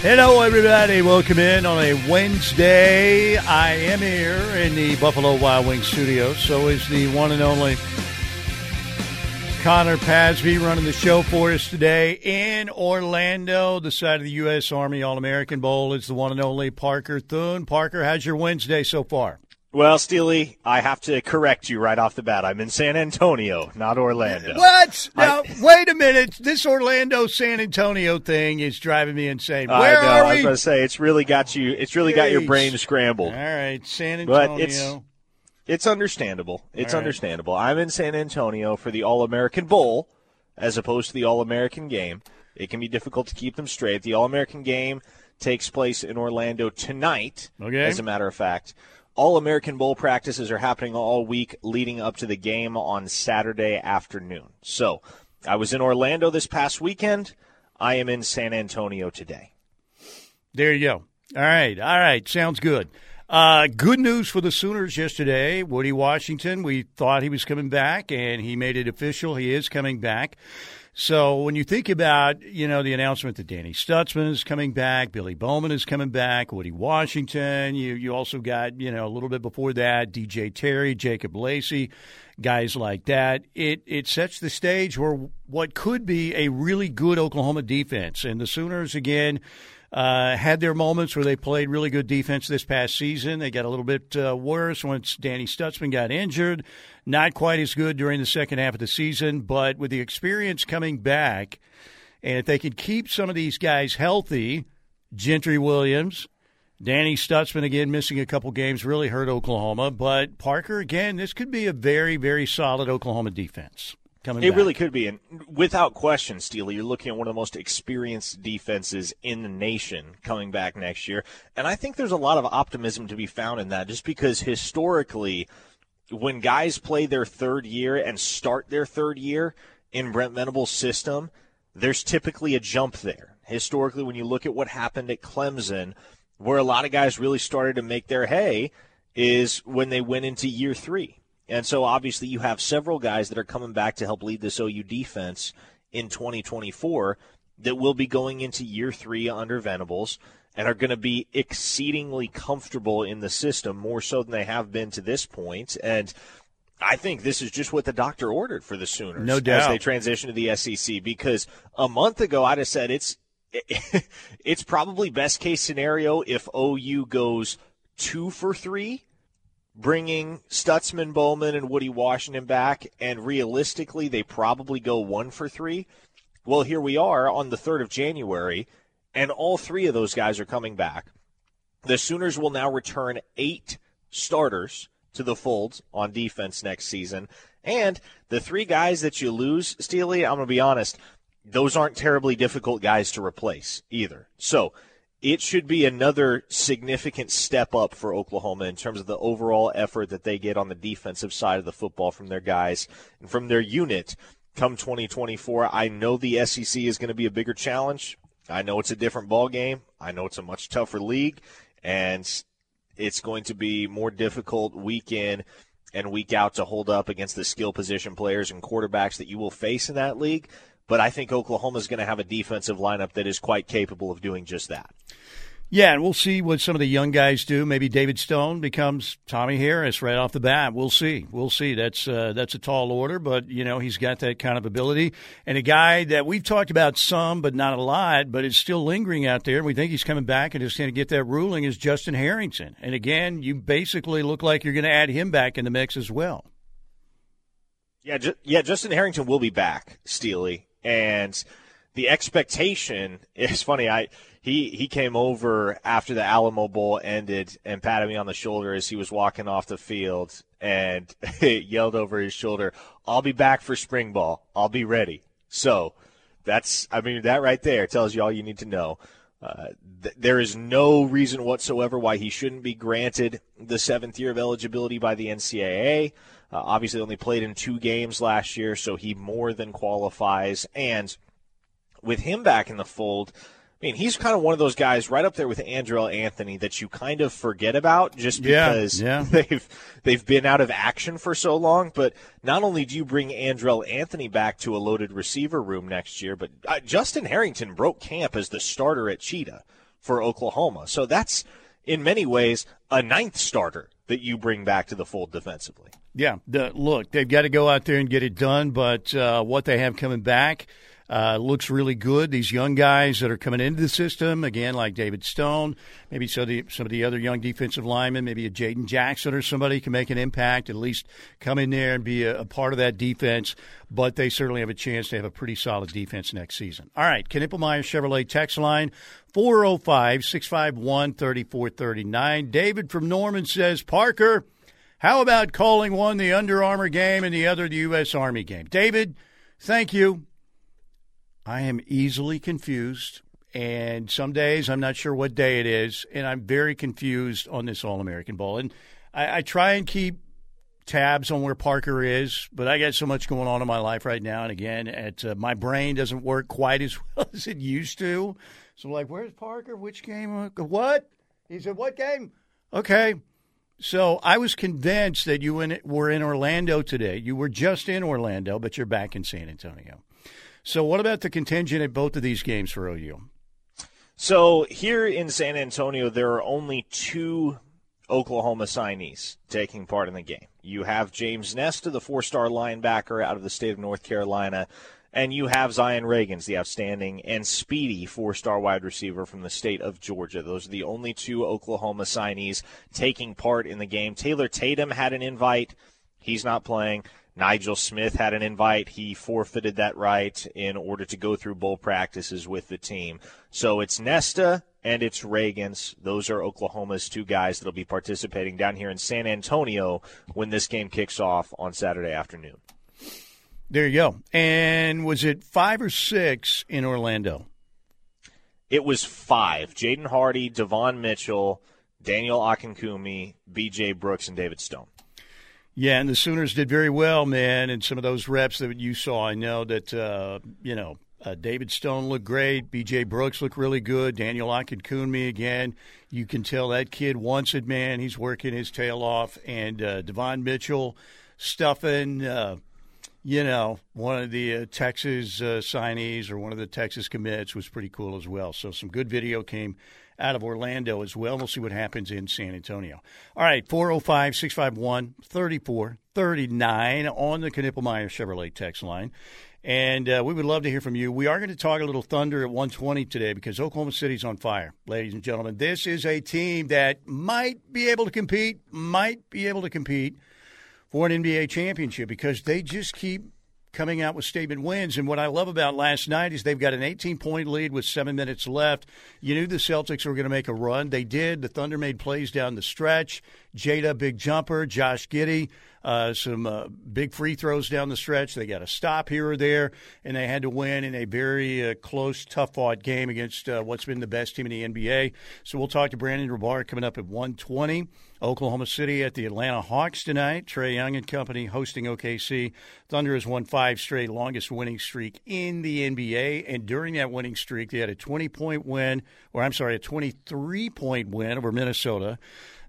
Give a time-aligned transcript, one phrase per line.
[0.00, 1.02] Hello, everybody.
[1.02, 3.36] Welcome in on a Wednesday.
[3.36, 6.34] I am here in the Buffalo Wild Wings studio.
[6.34, 7.74] So is the one and only
[9.64, 13.80] Connor Pasby running the show for us today in Orlando.
[13.80, 14.70] The side of the U.S.
[14.70, 17.66] Army All American Bowl is the one and only Parker Thune.
[17.66, 19.40] Parker, how's your Wednesday so far?
[19.78, 22.44] Well, Steely, I have to correct you right off the bat.
[22.44, 24.56] I'm in San Antonio, not Orlando.
[24.56, 25.08] What?
[25.16, 26.34] Now, I, wait a minute.
[26.40, 29.68] This Orlando San Antonio thing is driving me insane.
[29.68, 30.30] Where I know, are we?
[30.30, 31.70] I was going to say it's really got you.
[31.70, 32.16] It's really Jeez.
[32.16, 33.32] got your brain scrambled.
[33.32, 34.56] All right, San Antonio.
[34.56, 34.96] But it's
[35.68, 36.64] it's understandable.
[36.74, 36.98] It's right.
[36.98, 37.54] understandable.
[37.54, 40.08] I'm in San Antonio for the All American Bowl,
[40.56, 42.22] as opposed to the All American Game.
[42.56, 44.02] It can be difficult to keep them straight.
[44.02, 45.02] The All American Game
[45.38, 47.50] takes place in Orlando tonight.
[47.62, 47.84] Okay.
[47.84, 48.74] As a matter of fact.
[49.18, 53.80] All American Bowl practices are happening all week leading up to the game on Saturday
[53.82, 54.50] afternoon.
[54.62, 55.02] So
[55.44, 57.34] I was in Orlando this past weekend.
[57.80, 59.54] I am in San Antonio today.
[60.54, 60.94] There you go.
[61.34, 61.76] All right.
[61.80, 62.28] All right.
[62.28, 62.90] Sounds good.
[63.28, 65.64] Uh, good news for the Sooners yesterday.
[65.64, 69.34] Woody Washington, we thought he was coming back, and he made it official.
[69.34, 70.36] He is coming back.
[71.00, 75.12] So when you think about, you know, the announcement that Danny Stutsman is coming back,
[75.12, 79.28] Billy Bowman is coming back, Woody Washington, you you also got, you know, a little
[79.28, 81.90] bit before that, DJ Terry, Jacob Lacey,
[82.40, 83.44] guys like that.
[83.54, 88.24] It it sets the stage for what could be a really good Oklahoma defense.
[88.24, 89.38] And the Sooners again
[89.92, 93.38] uh, had their moments where they played really good defense this past season.
[93.38, 96.64] They got a little bit uh, worse once Danny Stutsman got injured.
[97.08, 100.66] Not quite as good during the second half of the season, but with the experience
[100.66, 101.58] coming back,
[102.22, 104.66] and if they can keep some of these guys healthy,
[105.14, 106.28] Gentry Williams,
[106.82, 109.90] Danny Stutsman again missing a couple games really hurt Oklahoma.
[109.90, 114.42] But Parker again, this could be a very, very solid Oklahoma defense coming.
[114.42, 114.58] It back.
[114.58, 118.42] really could be, and without question, Steely, you're looking at one of the most experienced
[118.42, 121.24] defenses in the nation coming back next year,
[121.56, 124.40] and I think there's a lot of optimism to be found in that, just because
[124.40, 125.48] historically,
[126.10, 129.54] when guys play their third year and start their third year
[129.92, 131.30] in Brent Venables' system,
[131.74, 133.36] there's typically a jump there.
[133.42, 135.94] Historically, when you look at what happened at Clemson,
[136.36, 138.70] where a lot of guys really started to make their hay,
[139.14, 141.18] is when they went into year three
[141.48, 144.60] and so obviously you have several guys that are coming back to help lead this
[144.60, 145.52] OU defense
[145.90, 147.16] in 2024
[147.58, 150.18] that will be going into year three under Venables
[150.58, 154.72] and are going to be exceedingly comfortable in the system more so than they have
[154.72, 155.76] been to this point.
[155.84, 156.12] And
[156.80, 159.62] I think this is just what the doctor ordered for the Sooners no doubt.
[159.62, 161.46] as they transition to the SEC because
[161.76, 163.16] a month ago I'd have said it's
[164.44, 167.56] it's probably best case scenario if OU goes
[167.96, 169.04] two for three
[169.78, 175.86] bringing Stutsman, Bowman, and Woody Washington back, and realistically, they probably go one for three.
[176.44, 178.66] Well, here we are on the 3rd of January,
[179.14, 181.06] and all three of those guys are coming back.
[181.82, 183.78] The Sooners will now return eight
[184.10, 187.28] starters to the fold on defense next season.
[187.64, 190.98] And the three guys that you lose, Steely, I'm going to be honest,
[191.44, 194.28] those aren't terribly difficult guys to replace either.
[194.38, 194.72] So
[195.20, 200.10] it should be another significant step up for Oklahoma in terms of the overall effort
[200.10, 202.86] that they get on the defensive side of the football from their guys
[203.20, 204.14] and from their unit
[204.54, 205.74] come 2024.
[205.74, 208.18] I know the SEC is going to be a bigger challenge.
[208.48, 209.82] I know it's a different ball game.
[210.00, 211.40] I know it's a much tougher league
[211.82, 212.28] and
[212.96, 215.44] it's going to be more difficult week in
[215.94, 219.38] and week out to hold up against the skill position players and quarterbacks that you
[219.38, 220.48] will face in that league
[220.88, 224.10] but I think Oklahoma is going to have a defensive lineup that is quite capable
[224.10, 224.90] of doing just that.
[225.70, 227.66] Yeah, and we'll see what some of the young guys do.
[227.66, 230.72] Maybe David Stone becomes Tommie Harris right off the bat.
[230.72, 231.26] We'll see.
[231.30, 231.74] We'll see.
[231.74, 235.12] That's uh, that's a tall order, but you know he's got that kind of ability.
[235.44, 238.82] And a guy that we've talked about some, but not a lot, but is still
[238.82, 239.58] lingering out there.
[239.58, 242.14] And we think he's coming back and is going to get that ruling is Justin
[242.14, 242.74] Harrington.
[242.80, 245.98] And again, you basically look like you're going to add him back in the mix
[245.98, 246.46] as well.
[248.02, 248.62] Yeah, ju- yeah.
[248.62, 251.44] Justin Harrington will be back, Steely, and
[251.92, 253.90] the expectation is funny.
[253.90, 254.08] I
[254.40, 258.74] he he came over after the Alamo Bowl ended and patted me on the shoulder
[258.74, 262.72] as he was walking off the field and yelled over his shoulder,
[263.06, 264.46] "I'll be back for spring ball.
[264.54, 265.94] I'll be ready." So
[266.44, 268.98] that's I mean that right there tells you all you need to know.
[269.40, 269.68] Uh,
[270.02, 274.38] th- there is no reason whatsoever why he shouldn't be granted the seventh year of
[274.38, 276.12] eligibility by the NCAA.
[276.50, 280.66] Uh, obviously, only played in two games last year, so he more than qualifies.
[280.74, 281.14] And
[282.02, 283.32] with him back in the fold,
[283.80, 286.56] I mean, he's kind of one of those guys right up there with Andrel Anthony
[286.56, 289.26] that you kind of forget about just because yeah, yeah.
[289.30, 289.68] they've
[290.02, 291.92] they've been out of action for so long.
[291.94, 296.20] But not only do you bring Andrel Anthony back to a loaded receiver room next
[296.20, 299.62] year, but uh, Justin Harrington broke camp as the starter at Cheetah
[300.00, 300.88] for Oklahoma.
[300.88, 301.44] So that's
[301.84, 305.90] in many ways a ninth starter that you bring back to the fold defensively.
[306.18, 309.44] Yeah, the, look, they've got to go out there and get it done, but uh,
[309.44, 310.66] what they have coming back
[311.08, 312.32] uh, looks really good.
[312.32, 315.76] These young guys that are coming into the system, again, like David Stone,
[316.10, 319.32] maybe some of the, some of the other young defensive linemen, maybe a Jaden Jackson
[319.32, 321.06] or somebody can make an impact, at least
[321.38, 323.54] come in there and be a, a part of that defense.
[323.88, 326.90] But they certainly have a chance to have a pretty solid defense next season.
[326.96, 328.90] All right, Knippelmeyer Chevrolet text line
[329.32, 332.50] 405 651 3439.
[332.50, 334.44] David from Norman says, Parker,
[334.98, 338.14] how about calling one the Under Armour game and the other the U.S.
[338.16, 338.66] Army game?
[338.66, 339.14] David,
[339.60, 340.24] thank you.
[341.46, 343.20] I am easily confused,
[343.54, 347.66] and some days I'm not sure what day it is, and I'm very confused on
[347.66, 348.58] this All American Bowl.
[348.58, 348.74] And
[349.14, 350.18] I, I try and keep
[350.84, 354.04] tabs on where Parker is, but I got so much going on in my life
[354.04, 357.58] right now, and again, at uh, my brain doesn't work quite as well as it
[357.58, 358.36] used to.
[358.74, 359.76] So, I'm like, where's Parker?
[359.76, 360.50] Which game?
[360.56, 361.08] What?
[361.48, 362.32] He said, what game?
[362.72, 363.14] Okay.
[363.80, 365.54] So I was convinced that you
[365.84, 367.16] were in Orlando today.
[367.16, 370.02] You were just in Orlando, but you're back in San Antonio.
[370.64, 373.22] So, what about the contingent at both of these games for OU?
[374.16, 377.58] So, here in San Antonio, there are only two
[378.10, 380.48] Oklahoma signees taking part in the game.
[380.60, 384.66] You have James Nesta, the four star linebacker out of the state of North Carolina,
[385.12, 389.50] and you have Zion Ragins, the outstanding and speedy four star wide receiver from the
[389.50, 390.42] state of Georgia.
[390.42, 392.62] Those are the only two Oklahoma signees
[392.92, 394.14] taking part in the game.
[394.14, 395.74] Taylor Tatum had an invite.
[396.18, 397.04] He's not playing.
[397.38, 398.90] Nigel Smith had an invite.
[398.90, 403.20] He forfeited that right in order to go through bowl practices with the team.
[403.50, 405.94] So it's Nesta and it's Ragins.
[406.02, 410.02] Those are Oklahoma's two guys that'll be participating down here in San Antonio
[410.34, 412.56] when this game kicks off on Saturday afternoon.
[413.70, 414.16] There you go.
[414.32, 417.46] And was it five or six in Orlando?
[418.70, 419.74] It was five.
[419.74, 421.62] Jaden Hardy, Devon Mitchell,
[422.02, 423.92] Daniel Akinkunmi, B.J.
[423.92, 424.86] Brooks, and David Stone.
[425.74, 427.70] Yeah, and the Sooners did very well, man.
[427.70, 431.34] And some of those reps that you saw, I know that uh, you know uh,
[431.34, 432.70] David Stone looked great.
[432.70, 433.04] B.J.
[433.04, 434.16] Brooks looked really good.
[434.16, 435.74] Daniel Akinkunmi again.
[436.10, 438.00] You can tell that kid wants it, man.
[438.00, 439.38] He's working his tail off.
[439.46, 440.96] And uh, Devon Mitchell
[441.36, 442.56] stuffing, uh,
[443.22, 447.54] you know, one of the uh, Texas uh, signees or one of the Texas commits
[447.54, 448.52] was pretty cool as well.
[448.52, 449.76] So some good video came
[450.18, 451.38] out of Orlando as well.
[451.38, 453.00] We'll see what happens in San Antonio.
[453.36, 459.12] All right, 405 651 3439 on the Knippelmeyer Chevrolet text line.
[459.64, 461.10] And uh, we would love to hear from you.
[461.10, 464.36] We are going to talk a little Thunder at 120 today because Oklahoma City's on
[464.36, 465.56] fire, ladies and gentlemen.
[465.56, 470.16] This is a team that might be able to compete, might be able to compete
[470.90, 473.30] for an NBA championship because they just keep
[473.72, 474.96] coming out with statement wins.
[474.98, 477.84] And what I love about last night is they've got an 18 point lead with
[477.84, 478.86] seven minutes left.
[479.20, 480.90] You knew the Celtics were going to make a run.
[480.90, 481.42] They did.
[481.42, 483.22] The Thunder made plays down the stretch.
[483.54, 484.66] Jada, big jumper.
[484.66, 485.50] Josh Giddey,
[485.84, 488.34] uh, some uh, big free throws down the stretch.
[488.34, 489.72] They got a stop here or there,
[490.04, 493.62] and they had to win in a very uh, close, tough fought game against uh,
[493.62, 495.12] what's been the best team in the NBA.
[495.44, 497.86] So we'll talk to Brandon Rahbar coming up at 120.
[498.20, 500.46] Oklahoma City at the Atlanta Hawks tonight.
[500.46, 502.52] Trae Young and company hosting OKC.
[502.88, 506.44] Thunder has won five straight, longest winning streak in the NBA.
[506.48, 509.78] And during that winning streak, they had a 20 point win, or I'm sorry, a
[509.78, 512.18] 23 point win over Minnesota,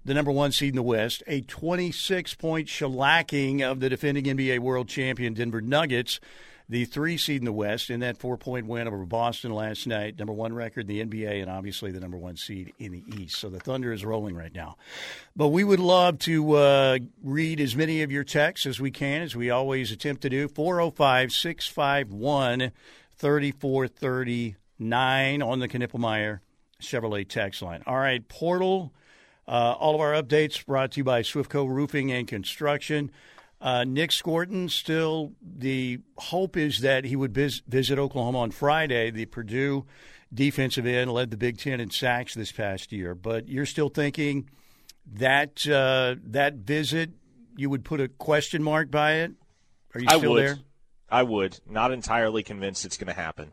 [0.04, 4.60] the number one seed in the West, a 26 point shellacking of the defending NBA
[4.60, 6.20] world champion Denver Nuggets
[6.70, 10.16] the three seed in the West in that four point win over Boston last night,
[10.16, 13.40] number one record in the NBA, and obviously the number one seed in the East.
[13.40, 14.76] So the Thunder is rolling right now.
[15.34, 19.22] But we would love to uh, read as many of your texts as we can,
[19.22, 20.46] as we always attempt to do.
[20.46, 22.70] 405 651
[23.16, 26.38] 3439 on the Knippelmeyer
[26.80, 27.82] Chevrolet text line.
[27.84, 28.92] All right, Portal.
[29.48, 33.10] Uh, all of our updates brought to you by Swiftco Roofing and Construction.
[33.60, 39.10] Uh, Nic Scourton, still the hope is that he would vis- visit Oklahoma on Friday.
[39.10, 39.84] The Purdue
[40.32, 44.48] defensive end led the Big Ten in sacks this past year, but you're still thinking
[45.12, 47.10] that uh, that visit
[47.56, 49.32] you would put a question mark by it.
[49.94, 50.42] Are you I still would.
[50.42, 50.58] there?
[51.10, 51.60] I would.
[51.68, 53.52] Not entirely convinced it's going to happen.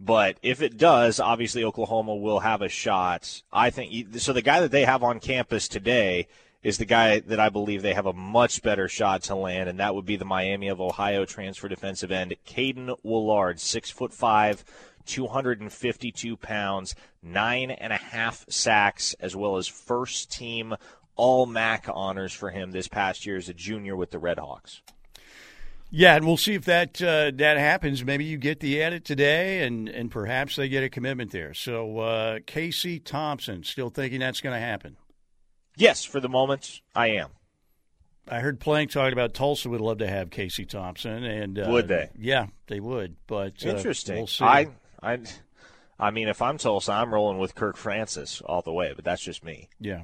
[0.00, 3.42] But if it does, obviously Oklahoma will have a shot.
[3.52, 4.32] I think so.
[4.32, 6.28] The guy that they have on campus today
[6.62, 9.78] is the guy that I believe they have a much better shot to land, and
[9.78, 14.64] that would be the Miami of Ohio transfer defensive end, Caiden Woullard, six foot five,
[15.06, 20.74] 252 pounds, nine and a half sacks, as well as first team
[21.14, 24.80] All MAC honors for him this past year as a junior with the Redhawks.
[25.90, 28.04] Yeah, and we'll see if that uh, that happens.
[28.04, 31.54] Maybe you get the edit today, and and perhaps they get a commitment there.
[31.54, 34.96] So uh, Casey Thompson, still thinking that's going to happen.
[35.76, 37.30] Yes, for the moment, I am.
[38.28, 41.86] I heard Plank talking about Tulsa would love to have Casey Thompson, and uh, would
[41.86, 42.10] they?
[42.18, 43.16] Yeah, they would.
[43.26, 44.16] But uh, interesting.
[44.16, 44.44] We'll see.
[44.44, 44.68] I,
[45.00, 45.20] I,
[45.98, 48.92] I mean, if I'm Tulsa, I'm rolling with Kirk Francis all the way.
[48.96, 49.68] But that's just me.
[49.78, 50.02] Yeah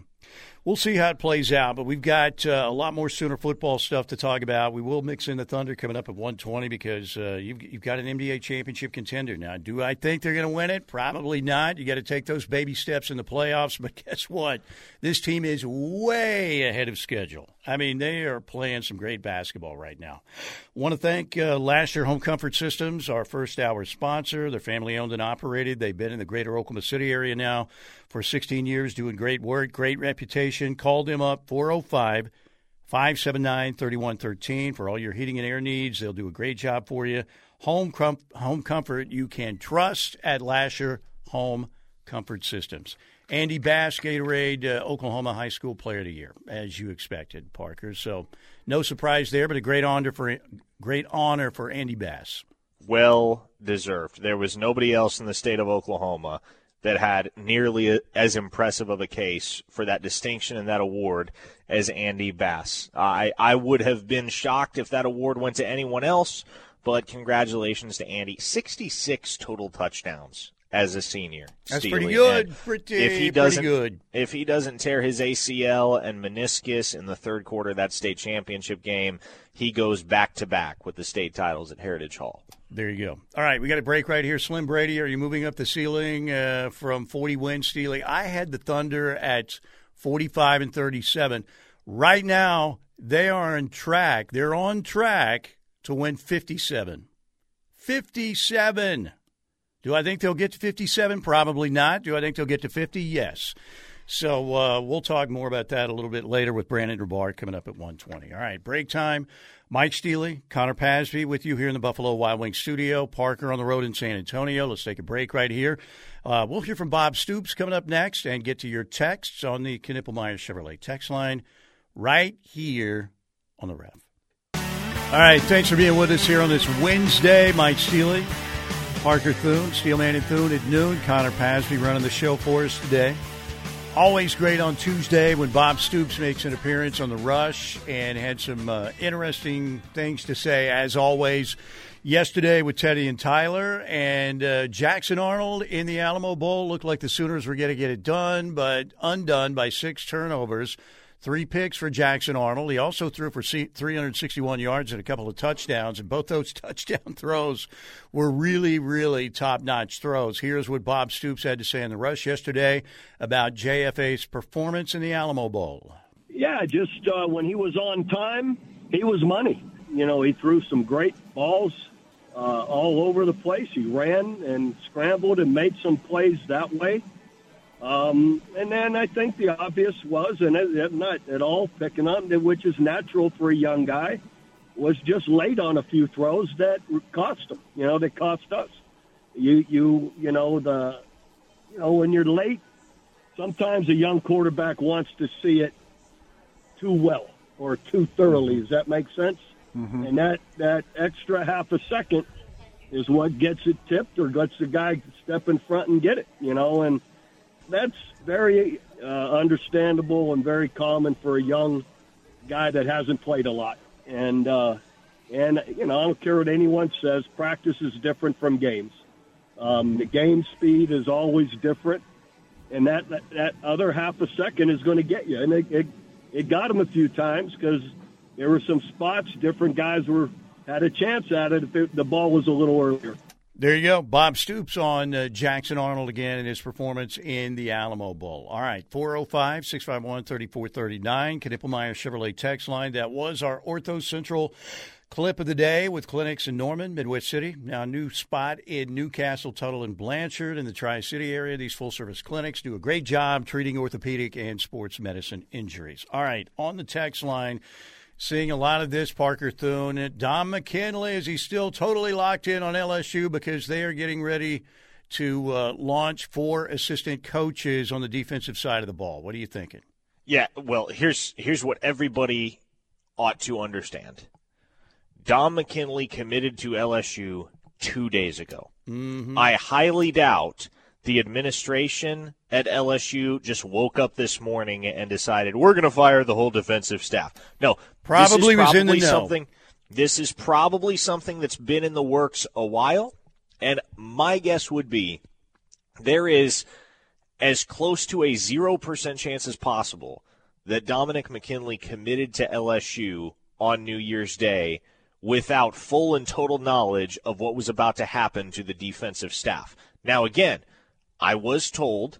[0.64, 1.76] we'll see how it plays out.
[1.76, 4.72] But we've got uh, a lot more Sooner football stuff to talk about.
[4.72, 7.98] We will mix in the Thunder coming up at 120 because uh, you've, you've got
[7.98, 9.56] an NBA championship contender now.
[9.56, 10.86] Do I think they're going to win it?
[10.86, 11.78] Probably not.
[11.78, 13.80] You got to take those baby steps in the playoffs.
[13.82, 14.60] But guess what?
[15.00, 17.48] This team is way ahead of schedule.
[17.66, 20.22] I mean, they are playing some great basketball right now.
[20.74, 21.58] Want to thank uh,
[21.94, 24.50] Year Home Comfort Systems, our first hour sponsor.
[24.52, 25.80] They're family owned and operated.
[25.80, 27.68] They've been in the greater Oklahoma City area now
[28.08, 30.51] for 16 years, doing great work, great reputation.
[30.76, 32.30] Call them up 405
[32.86, 36.00] 579 3113 for all your heating and air needs.
[36.00, 37.24] They'll do a great job for you.
[37.60, 41.70] Home, com- home comfort you can trust at Lasher Home
[42.04, 42.96] Comfort Systems.
[43.30, 47.94] Andy Bass, Gatorade uh, Oklahoma High School Player of the Year, as you expected, Parker.
[47.94, 48.26] So
[48.66, 50.38] no surprise there, but a great honor for
[50.82, 52.44] great honor for Andy Bass.
[52.86, 54.20] Well deserved.
[54.20, 56.42] There was nobody else in the state of Oklahoma
[56.82, 61.30] that had nearly as impressive of a case for that distinction and that award
[61.68, 62.90] as Andy Bass.
[62.94, 66.44] I, I would have been shocked if that award went to anyone else,
[66.84, 68.36] but congratulations to Andy.
[68.38, 71.46] 66 total touchdowns as a senior.
[71.68, 71.90] That's Steely.
[71.90, 72.46] pretty good.
[72.48, 74.00] And pretty, if he doesn't, good.
[74.12, 78.16] If he doesn't tear his ACL and meniscus in the third quarter of that state
[78.16, 79.20] championship game,
[79.52, 82.42] he goes back to back with the state titles at Heritage Hall.
[82.70, 83.20] There you go.
[83.36, 84.38] All right, we got a break right here.
[84.38, 88.02] Slim Brady, are you moving up the ceiling uh, from 40 wins, Steely?
[88.02, 89.60] I had the Thunder at
[89.92, 91.44] 45 and 37.
[91.84, 94.32] Right now, they are on track.
[94.32, 97.08] They're on track to win 57.
[97.74, 99.12] 57.
[99.82, 101.22] Do I think they'll get to 57?
[101.22, 102.02] Probably not.
[102.02, 103.02] Do I think they'll get to 50?
[103.02, 103.54] Yes.
[104.06, 107.54] So uh, we'll talk more about that a little bit later with Brandon Rahbar coming
[107.54, 108.32] up at 120.
[108.32, 109.26] All right, break time.
[109.70, 113.06] Mike Steely, Connor Pasby with you here in the Buffalo Wild Wings studio.
[113.06, 114.66] Parker on the road in San Antonio.
[114.66, 115.78] Let's take a break right here.
[116.26, 119.62] Uh, we'll hear from Bob Stoops coming up next and get to your texts on
[119.62, 121.42] the Knippelmeyer Chevrolet text line
[121.94, 123.12] right here
[123.58, 123.98] on the ref.
[125.12, 127.52] All right, thanks for being with us here on this Wednesday.
[127.52, 128.26] Mike Steely,
[129.02, 130.96] Parker Thune, Steelman and Thune at noon.
[131.06, 133.16] Connor Pasby running the show for us today.
[133.96, 138.40] Always great on Tuesday when Bob Stoops makes an appearance on the Rush and had
[138.40, 141.56] some uh, interesting things to say, as always.
[142.04, 147.00] Yesterday with Teddy and Tyler and uh, Jackson Arnold in the Alamo Bowl looked like
[147.00, 150.76] the Sooners were going to get it done, but undone by six turnovers.
[151.22, 152.72] Three picks for Jackson Arnold.
[152.72, 157.14] He also threw for 361 yards and a couple of touchdowns, and both those touchdown
[157.14, 157.68] throws
[158.10, 160.40] were really, really top notch throws.
[160.40, 162.82] Here's what Bob Stoops had to say in the rush yesterday
[163.20, 165.94] about JFA's performance in the Alamo Bowl.
[166.28, 168.58] Yeah, just uh, when he was on time,
[168.90, 169.64] he was money.
[169.94, 171.72] You know, he threw some great balls
[172.34, 173.68] uh, all over the place.
[173.72, 177.04] He ran and scrambled and made some plays that way.
[177.82, 182.24] Um, and then I think the obvious was, and it, not at all picking up,
[182.24, 184.20] which is natural for a young guy,
[184.76, 187.58] was just late on a few throws that cost him.
[187.74, 188.70] You know, that cost us.
[189.34, 191.00] You, you, you know, the,
[191.72, 192.60] you know, when you're late,
[193.36, 195.74] sometimes a young quarterback wants to see it
[196.78, 198.60] too well or too thoroughly.
[198.60, 199.38] Does that make sense?
[199.76, 200.04] Mm-hmm.
[200.04, 202.26] And that that extra half a second
[202.90, 206.28] is what gets it tipped or gets the guy step in front and get it.
[206.40, 207.00] You know, and
[207.72, 211.84] that's very uh, understandable and very common for a young
[212.48, 213.78] guy that hasn't played a lot.
[214.06, 214.76] And uh,
[215.32, 217.24] and you know, I don't care what anyone says.
[217.36, 218.92] Practice is different from games.
[219.58, 222.02] Um, the game speed is always different,
[222.70, 225.42] and that that, that other half a second is going to get you.
[225.42, 225.86] And it, it
[226.32, 227.82] it got him a few times because
[228.36, 230.30] there were some spots different guys were
[230.66, 233.16] had a chance at it if it, the ball was a little earlier.
[233.54, 234.00] There you go.
[234.00, 238.46] Bob Stoops on uh, Jackson Arnold again and his performance in the Alamo Bowl.
[238.48, 242.92] All right, 405 651 3439, Knippelmeyer Chevrolet text line.
[242.92, 244.54] That was our Ortho Central
[245.10, 247.54] clip of the day with clinics in Norman, Midwest City.
[247.62, 251.58] Now, a new spot in Newcastle, Tuttle, and Blanchard in the Tri City area.
[251.58, 256.06] These full service clinics do a great job treating orthopedic and sports medicine injuries.
[256.10, 257.60] All right, on the text line
[258.16, 260.14] seeing a lot of this, Parker Thune.
[260.16, 264.64] Dom McKinley, is he still totally locked in on LSU because they are getting ready
[265.10, 269.22] to uh, launch four assistant coaches on the defensive side of the ball?
[269.22, 269.82] What are you thinking?
[270.24, 272.60] Yeah, well, here's here's what everybody
[273.16, 274.28] ought to understand.
[275.24, 277.48] Dom McKinley committed to LSU
[277.80, 278.70] two days ago.
[278.88, 279.36] Mm-hmm.
[279.36, 280.68] I highly doubt
[281.04, 286.24] the administration at LSU just woke up this morning and decided we're going to fire
[286.24, 287.34] the whole defensive staff.
[287.60, 289.06] No, probably, was in the know.
[289.06, 289.46] something.
[289.90, 293.14] This is probably something that's been in the works a while,
[293.60, 295.20] and my guess would be
[296.00, 296.64] there is
[297.40, 300.22] as close to a zero percent chance as possible
[300.64, 304.80] that Dominick McKinley committed to LSU on New Year's Day
[305.20, 309.76] without full and total knowledge of what was about to happen to the defensive staff.
[310.04, 310.60] Now, again,
[311.22, 312.18] I was told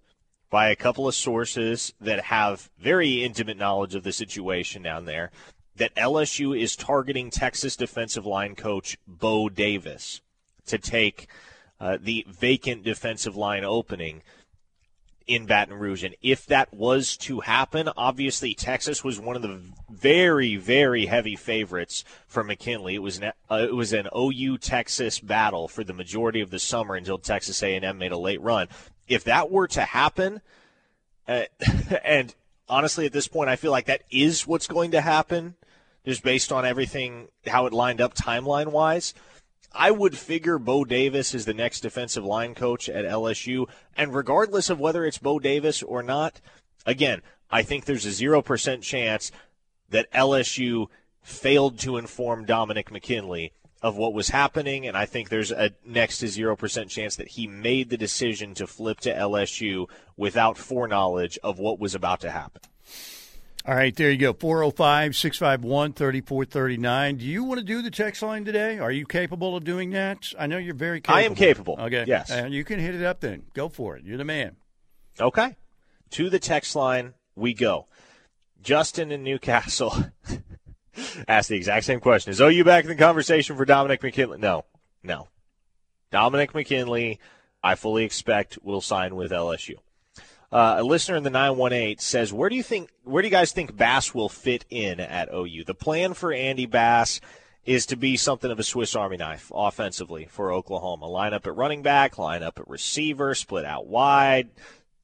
[0.48, 5.32] by a couple of sources that have very intimate knowledge of the situation down there
[5.74, 10.20] that LSU is targeting Texas defensive line coach Bo Davis
[10.66, 11.26] to take
[11.80, 14.22] uh, the vacant defensive line opening
[15.26, 16.04] in Baton Rouge.
[16.04, 19.60] And if that was to happen, obviously Texas was one of the
[19.90, 22.94] very, very heavy favorites for McKinley.
[22.94, 26.58] It was an, uh, it was an OU Texas battle for the majority of the
[26.58, 28.68] summer until Texas A&M made a late run.
[29.08, 30.40] If that were to happen,
[31.28, 31.44] uh,
[32.04, 32.34] and
[32.68, 35.54] honestly, at this point, I feel like that is what's going to happen,
[36.04, 39.14] just based on everything how it lined up timeline wise.
[39.74, 43.68] I would figure Bo Davis is the next defensive line coach at LSU.
[43.96, 46.40] And regardless of whether it's Bo Davis or not,
[46.86, 49.32] again, I think there's a 0% chance
[49.90, 50.86] that LSU
[51.22, 53.52] failed to inform Dominick McKinley
[53.82, 54.86] of what was happening.
[54.86, 58.66] And I think there's a next to 0% chance that he made the decision to
[58.66, 62.62] flip to LSU without foreknowledge of what was about to happen.
[63.64, 64.32] All right, there you go.
[64.32, 67.16] 405 651 3439.
[67.16, 68.78] Do you want to do the text line today?
[68.80, 70.32] Are you capable of doing that?
[70.36, 71.18] I know you're very capable.
[71.18, 71.76] I am capable.
[71.78, 72.04] Okay.
[72.08, 72.30] Yes.
[72.30, 73.44] And uh, you can hit it up then.
[73.54, 74.04] Go for it.
[74.04, 74.56] You're the man.
[75.20, 75.56] Okay.
[76.10, 77.86] To the text line we go.
[78.62, 79.94] Justin in Newcastle
[81.28, 82.32] asked the exact same question.
[82.32, 84.38] Is OU back in the conversation for Dominick McKinley?
[84.38, 84.64] No.
[85.04, 85.28] No.
[86.10, 87.20] Dominick McKinley,
[87.62, 89.76] I fully expect, will sign with LSU.
[90.52, 92.90] Uh, a listener in the 918 says, "Where do you think?
[93.04, 95.64] Where do you guys think Bass will fit in at OU?
[95.64, 97.22] The plan for Andy Bass
[97.64, 101.06] is to be something of a Swiss Army knife offensively for Oklahoma.
[101.06, 104.50] Line up at running back, line up at receiver, split out wide,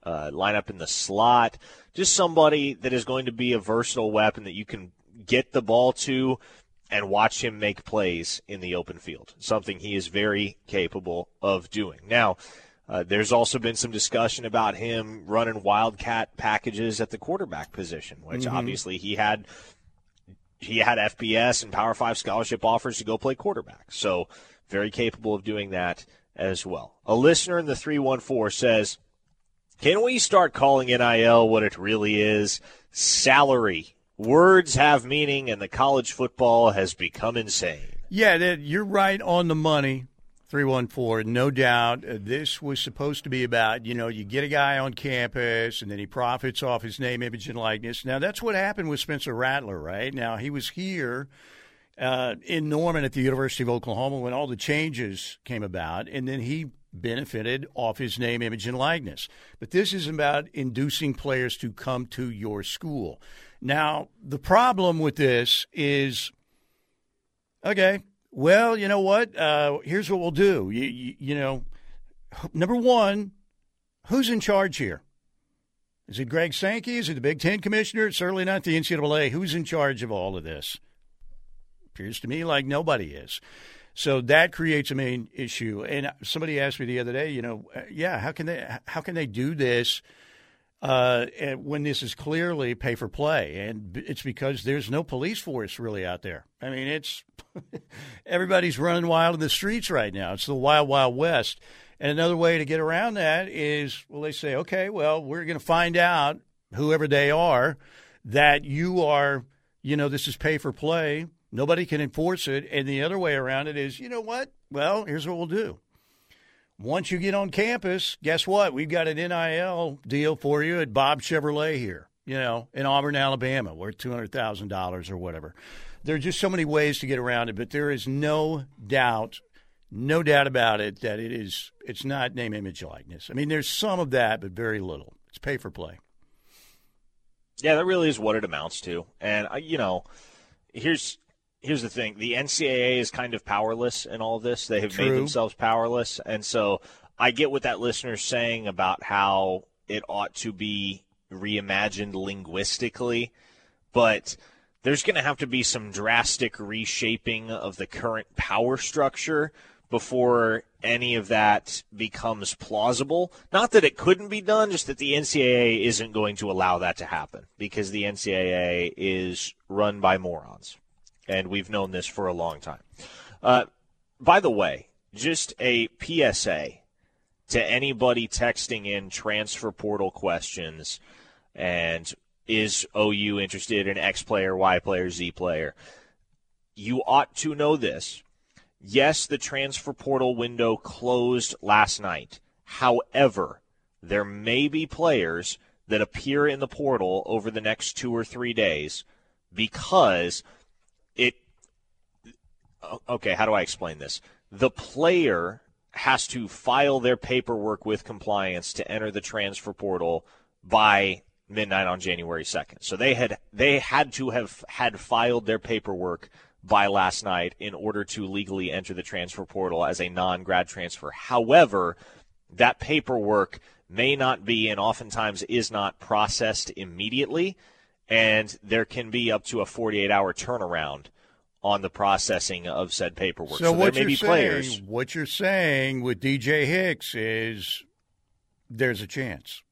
[0.02, 1.56] uh, line up in the slot.
[1.94, 4.92] Just somebody that is going to be a versatile weapon that you can
[5.26, 6.38] get the ball to."
[6.90, 11.68] And watch him make plays in the open field, something he is very capable of
[11.68, 12.00] doing.
[12.08, 12.38] Now,
[12.88, 18.18] uh, there's also been some discussion about him running wildcat packages at the quarterback position,
[18.22, 18.56] which mm-hmm.
[18.56, 19.46] obviously he had
[20.58, 23.92] he had FBS and Power Five scholarship offers to go play quarterback.
[23.92, 24.28] So
[24.68, 26.96] very capable of doing that as well.
[27.04, 28.96] A listener in the three one four says,
[29.80, 32.60] "Can we start calling NIL what it really is?
[32.90, 33.94] Salary.
[34.16, 39.54] Words have meaning, and the college football has become insane." Yeah, you're right on the
[39.54, 40.06] money.
[40.48, 42.04] 314, no doubt.
[42.04, 45.82] Uh, this was supposed to be about, you know, you get a guy on campus
[45.82, 48.04] and then he profits off his name, image, and likeness.
[48.04, 50.12] Now, that's what happened with Spencer Rattler, right?
[50.12, 51.28] Now, he was here
[51.98, 56.26] uh, in Norman at the University of Oklahoma when all the changes came about, and
[56.26, 59.28] then he benefited off his name, image, and likeness.
[59.60, 63.20] But this is about inducing players to come to your school.
[63.60, 66.32] Now, the problem with this is
[67.64, 69.36] okay, well, you know what?
[69.36, 70.70] Uh, here's what we'll do.
[70.70, 71.64] You, you, you know,
[72.52, 73.32] number one,
[74.08, 75.02] who's in charge here?
[76.08, 76.96] Is it Greg Sankey?
[76.96, 78.06] Is it the Big Ten commissioner?
[78.06, 79.30] It's certainly not the NCAA.
[79.30, 80.78] Who's in charge of all of this?
[81.86, 83.40] Appears to me like nobody is.
[83.92, 85.84] So that creates a main issue.
[85.84, 89.00] And somebody asked me the other day, you know, uh, yeah, how can they how
[89.00, 90.02] can they do this
[90.80, 93.66] uh, when this is clearly pay for play?
[93.68, 96.46] And it's because there's no police force really out there.
[96.60, 97.24] I mean, it's
[98.26, 100.32] everybody's running wild in the streets right now.
[100.34, 101.60] It's the wild, wild west.
[102.00, 105.58] And another way to get around that is, well, they say, okay, well, we're going
[105.58, 106.38] to find out
[106.74, 107.76] whoever they are
[108.24, 109.44] that you are,
[109.82, 111.26] you know, this is pay for play.
[111.50, 112.68] Nobody can enforce it.
[112.70, 114.52] And the other way around it is, you know what?
[114.70, 115.80] Well, here's what we'll do.
[116.78, 118.72] Once you get on campus, guess what?
[118.72, 123.16] We've got an NIL deal for you at Bob Chevrolet here, you know, in Auburn,
[123.16, 125.54] Alabama, worth $200,000 or whatever
[126.04, 129.40] there are just so many ways to get around it, but there is no doubt,
[129.90, 131.72] no doubt about it that it is.
[131.86, 133.28] It's not name, image, likeness.
[133.30, 135.14] I mean, there's some of that, but very little.
[135.28, 135.98] It's pay for play.
[137.60, 139.04] Yeah, that really is what it amounts to.
[139.20, 140.04] And you know,
[140.72, 141.18] here's
[141.60, 144.66] here's the thing: the NCAA is kind of powerless in all of this.
[144.66, 145.06] They have True.
[145.06, 146.80] made themselves powerless, and so
[147.18, 153.32] I get what that listener's saying about how it ought to be reimagined linguistically,
[153.92, 154.36] but
[154.82, 159.52] there's going to have to be some drastic reshaping of the current power structure
[159.90, 163.32] before any of that becomes plausible.
[163.52, 166.96] Not that it couldn't be done, just that the NCAA isn't going to allow that
[166.98, 170.76] to happen because the NCAA is run by morons.
[171.28, 172.82] And we've known this for a long time.
[173.42, 173.64] Uh,
[174.18, 176.70] by the way, just a PSA
[177.48, 181.00] to anybody texting in transfer portal questions
[181.54, 182.12] and
[182.46, 185.74] is OU interested in X player, Y player, Z player?
[186.74, 188.22] You ought to know this.
[188.80, 192.40] Yes, the transfer portal window closed last night.
[192.64, 193.60] However,
[194.02, 198.52] there may be players that appear in the portal over the next two or three
[198.52, 199.04] days
[199.52, 200.42] because.
[203.08, 204.20] Okay, how do I explain this?
[204.50, 205.62] The player
[205.92, 210.24] has to file their paperwork with compliance to enter the transfer portal
[210.62, 212.76] by midnight on January 2nd.
[212.80, 216.28] So they had they had to have had filed their paperwork
[216.62, 221.10] by last night in order to legally enter the transfer portal as a non-grad transfer.
[221.10, 221.96] However,
[222.50, 227.56] that paperwork may not be and oftentimes is not processed immediately
[228.08, 231.06] and there can be up to a 48 hour turnaround
[231.62, 233.58] on the processing of said paperwork.
[233.58, 234.70] So, So, what there may you're be players.
[234.74, 237.82] saying, what you're saying with DJ Hicks is
[238.70, 239.62] there's a chance.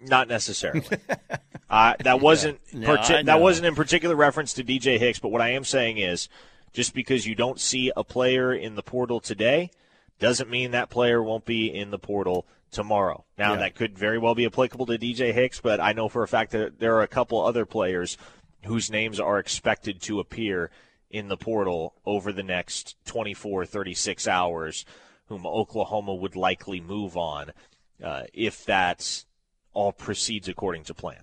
[0.00, 0.84] Not necessarily.
[1.70, 5.40] uh, that wasn't No, parti- that wasn't in particular reference to DJ Hicks, but what
[5.40, 6.28] I am saying is,
[6.72, 9.70] just because you don't see a player in the portal today,
[10.18, 13.24] doesn't mean that player won't be in the portal tomorrow.
[13.38, 13.60] Now Yeah.
[13.60, 16.52] that could very well be applicable to DJ Hicks, but I know for a fact
[16.52, 18.18] that there are a couple other players
[18.66, 20.70] whose names are expected to appear
[21.10, 24.84] in the portal over the next 24, 36 hours,
[25.26, 27.52] whom Oklahoma would likely move on
[28.02, 29.24] uh, if that
[29.72, 31.20] all proceeds according to plan.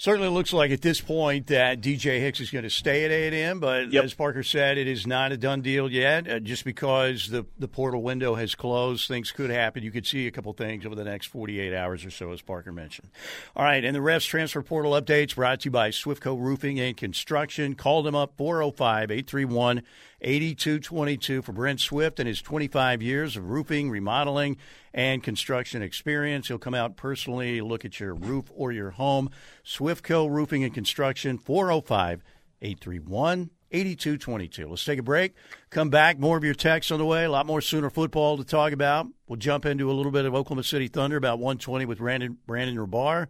[0.00, 3.58] Certainly looks like at this point that DJ Hicks is going to stay at A&M,
[3.58, 4.04] but Yep.
[4.04, 6.30] as Parker said, it is not a done deal yet.
[6.30, 9.82] Uh, just because the, the portal window has closed, things could happen.
[9.82, 12.70] You could see a couple things over the next 48 hours or so, as Parker
[12.70, 13.08] mentioned.
[13.56, 16.96] All right, and the refs transfer portal updates brought to you by Swiftco Roofing and
[16.96, 17.74] Construction.
[17.74, 19.82] Call them up 405 831
[20.20, 24.56] 8222 for Brent Swift and his 25 years of roofing, remodeling,
[24.92, 26.48] and construction experience.
[26.48, 29.30] He'll come out personally, look at your roof or your home.
[29.64, 32.22] Swiftco Roofing and Construction, 405
[32.60, 34.68] 831 8222.
[34.68, 35.34] Let's take a break.
[35.70, 36.18] Come back.
[36.18, 37.24] More of your texts on the way.
[37.24, 39.06] A lot more Sooner football to talk about.
[39.26, 42.76] We'll jump into a little bit of Oklahoma City Thunder about 120 with Brandon, Brandon
[42.76, 43.26] Rahbar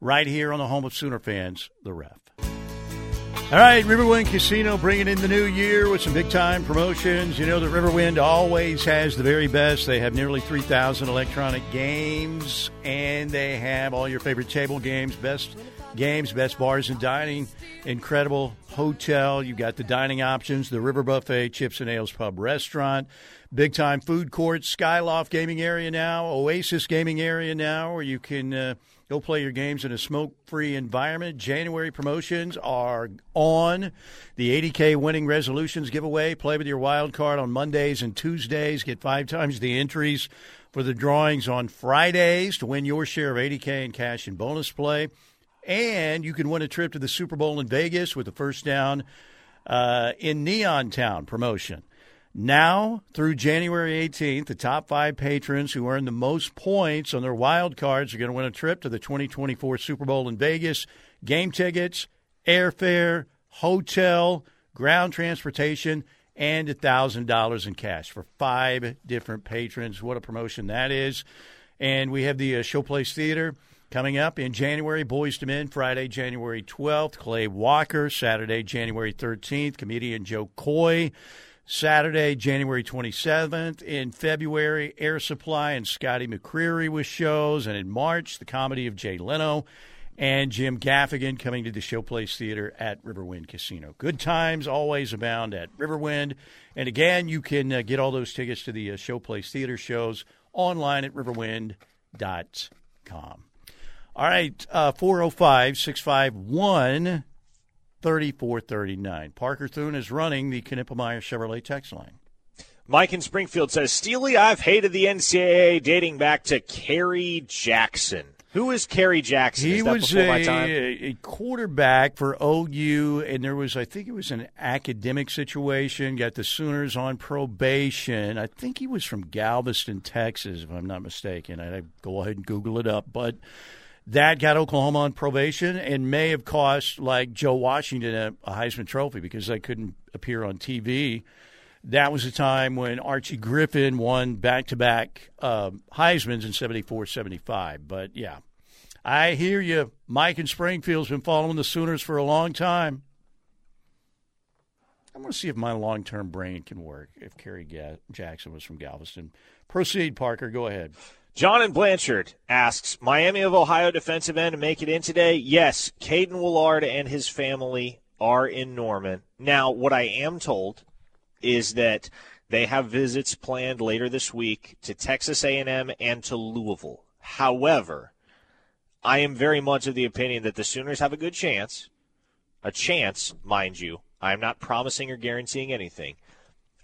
[0.00, 2.29] right here on the home of Sooner fans, The Ref.
[3.52, 7.36] All right, Riverwind Casino bringing in the new year with some big time promotions.
[7.36, 9.86] You know that Riverwind always has the very best.
[9.88, 15.56] They have nearly 3,000 electronic games, and they have all your favorite table games, best
[15.96, 17.48] games, best bars and dining.
[17.84, 19.42] Incredible hotel.
[19.42, 23.08] You've got the dining options, the River Buffet, Chips and Ales Pub Restaurant,
[23.52, 28.54] big time food court, Skyloft Gaming Area now, Oasis Gaming Area now, where you can.
[28.54, 28.74] Uh,
[29.10, 31.36] Go play your games in a smoke free environment.
[31.36, 33.90] January promotions are on.
[34.36, 36.36] The 80K winning resolutions giveaway.
[36.36, 38.84] Play with your wild card on Mondays and Tuesdays.
[38.84, 40.28] Get five times the entries
[40.70, 44.70] for the drawings on Fridays to win your share of 80K in cash and bonus
[44.70, 45.08] play.
[45.66, 48.64] And you can win a trip to the Super Bowl in Vegas with the first
[48.64, 49.02] down
[49.66, 51.82] uh, in Neon Town promotion.
[52.32, 57.34] Now through January 18th, the top five patrons who earn the most points on their
[57.34, 60.86] wild cards are going to win a trip to the 2024 Super Bowl in Vegas,
[61.24, 62.06] game tickets,
[62.46, 66.04] airfare, hotel, ground transportation,
[66.36, 70.00] and $1,000 in cash for five different patrons.
[70.00, 71.24] What a promotion that is.
[71.80, 73.56] And we have the uh, Showplace Theater
[73.90, 75.04] coming up in January.
[75.04, 77.16] Boyz II Men, Friday, January 12th.
[77.18, 79.76] Clay Walker, Saturday, January 13th.
[79.76, 81.10] Comedian Jo Koy.
[81.66, 83.82] Saturday, January 27th.
[83.82, 87.66] In February, Air Supply and Scotty McCreery with shows.
[87.66, 89.64] And in March, the comedy of Jay Leno
[90.20, 93.94] and Jim Gaffigan coming to the Showplace Theater at Riverwind Casino.
[93.96, 96.34] Good times always abound at Riverwind.
[96.76, 100.26] And again, you can uh, get all those tickets to the uh, Showplace Theater shows
[100.52, 101.76] online at riverwind.com.
[104.16, 107.24] All right, uh, 405 651
[108.02, 109.32] 3439.
[109.32, 112.18] Parker Thune is running the Knippelmeyer Chevrolet text line.
[112.86, 118.24] Mike in Springfield says, Steely, I've hated the NCAA dating back to Kerry Jackson.
[118.52, 119.70] Who is Kerry Jackson?
[119.70, 124.48] He was a, a quarterback for OU, and there was, I think it was an
[124.58, 126.16] academic situation.
[126.16, 128.38] Got the Sooners on probation.
[128.38, 131.60] I think he was from Galveston, Texas, if I'm not mistaken.
[131.60, 133.06] I'd go ahead and Google it up.
[133.12, 133.36] But
[134.10, 138.86] that got Oklahoma on probation and may have cost like Joe Washington a, a Heisman
[138.86, 141.22] Trophy because they couldn't appear on TV.
[141.84, 147.86] That was the time when Archie Griffin won back to back Heisman's in 74 75.
[147.86, 148.38] But yeah,
[149.04, 149.92] I hear you.
[150.06, 153.02] Mike in Springfield's been following the Sooners for a long time.
[155.14, 157.66] I'm going to see if my long term brain can work if Kerry
[158.10, 159.32] Jackson was from Galveston.
[159.68, 160.50] Proceed, Parker.
[160.50, 160.94] Go ahead.
[161.34, 165.34] John and Blanchard asks Miami of Ohio defensive end to make it in today?
[165.36, 165.92] Yes.
[166.00, 169.22] Caiden Woullard and his family are in Norman.
[169.38, 170.82] Now, what I am told
[171.40, 172.10] is that
[172.50, 177.04] they have visits planned later this week to Texas A&M and to Louisville.
[177.20, 178.12] However,
[179.02, 181.88] I am very much of the opinion that the Sooners have a good chance,
[182.62, 184.00] a chance, mind you.
[184.20, 186.16] I am not promising or guaranteeing anything.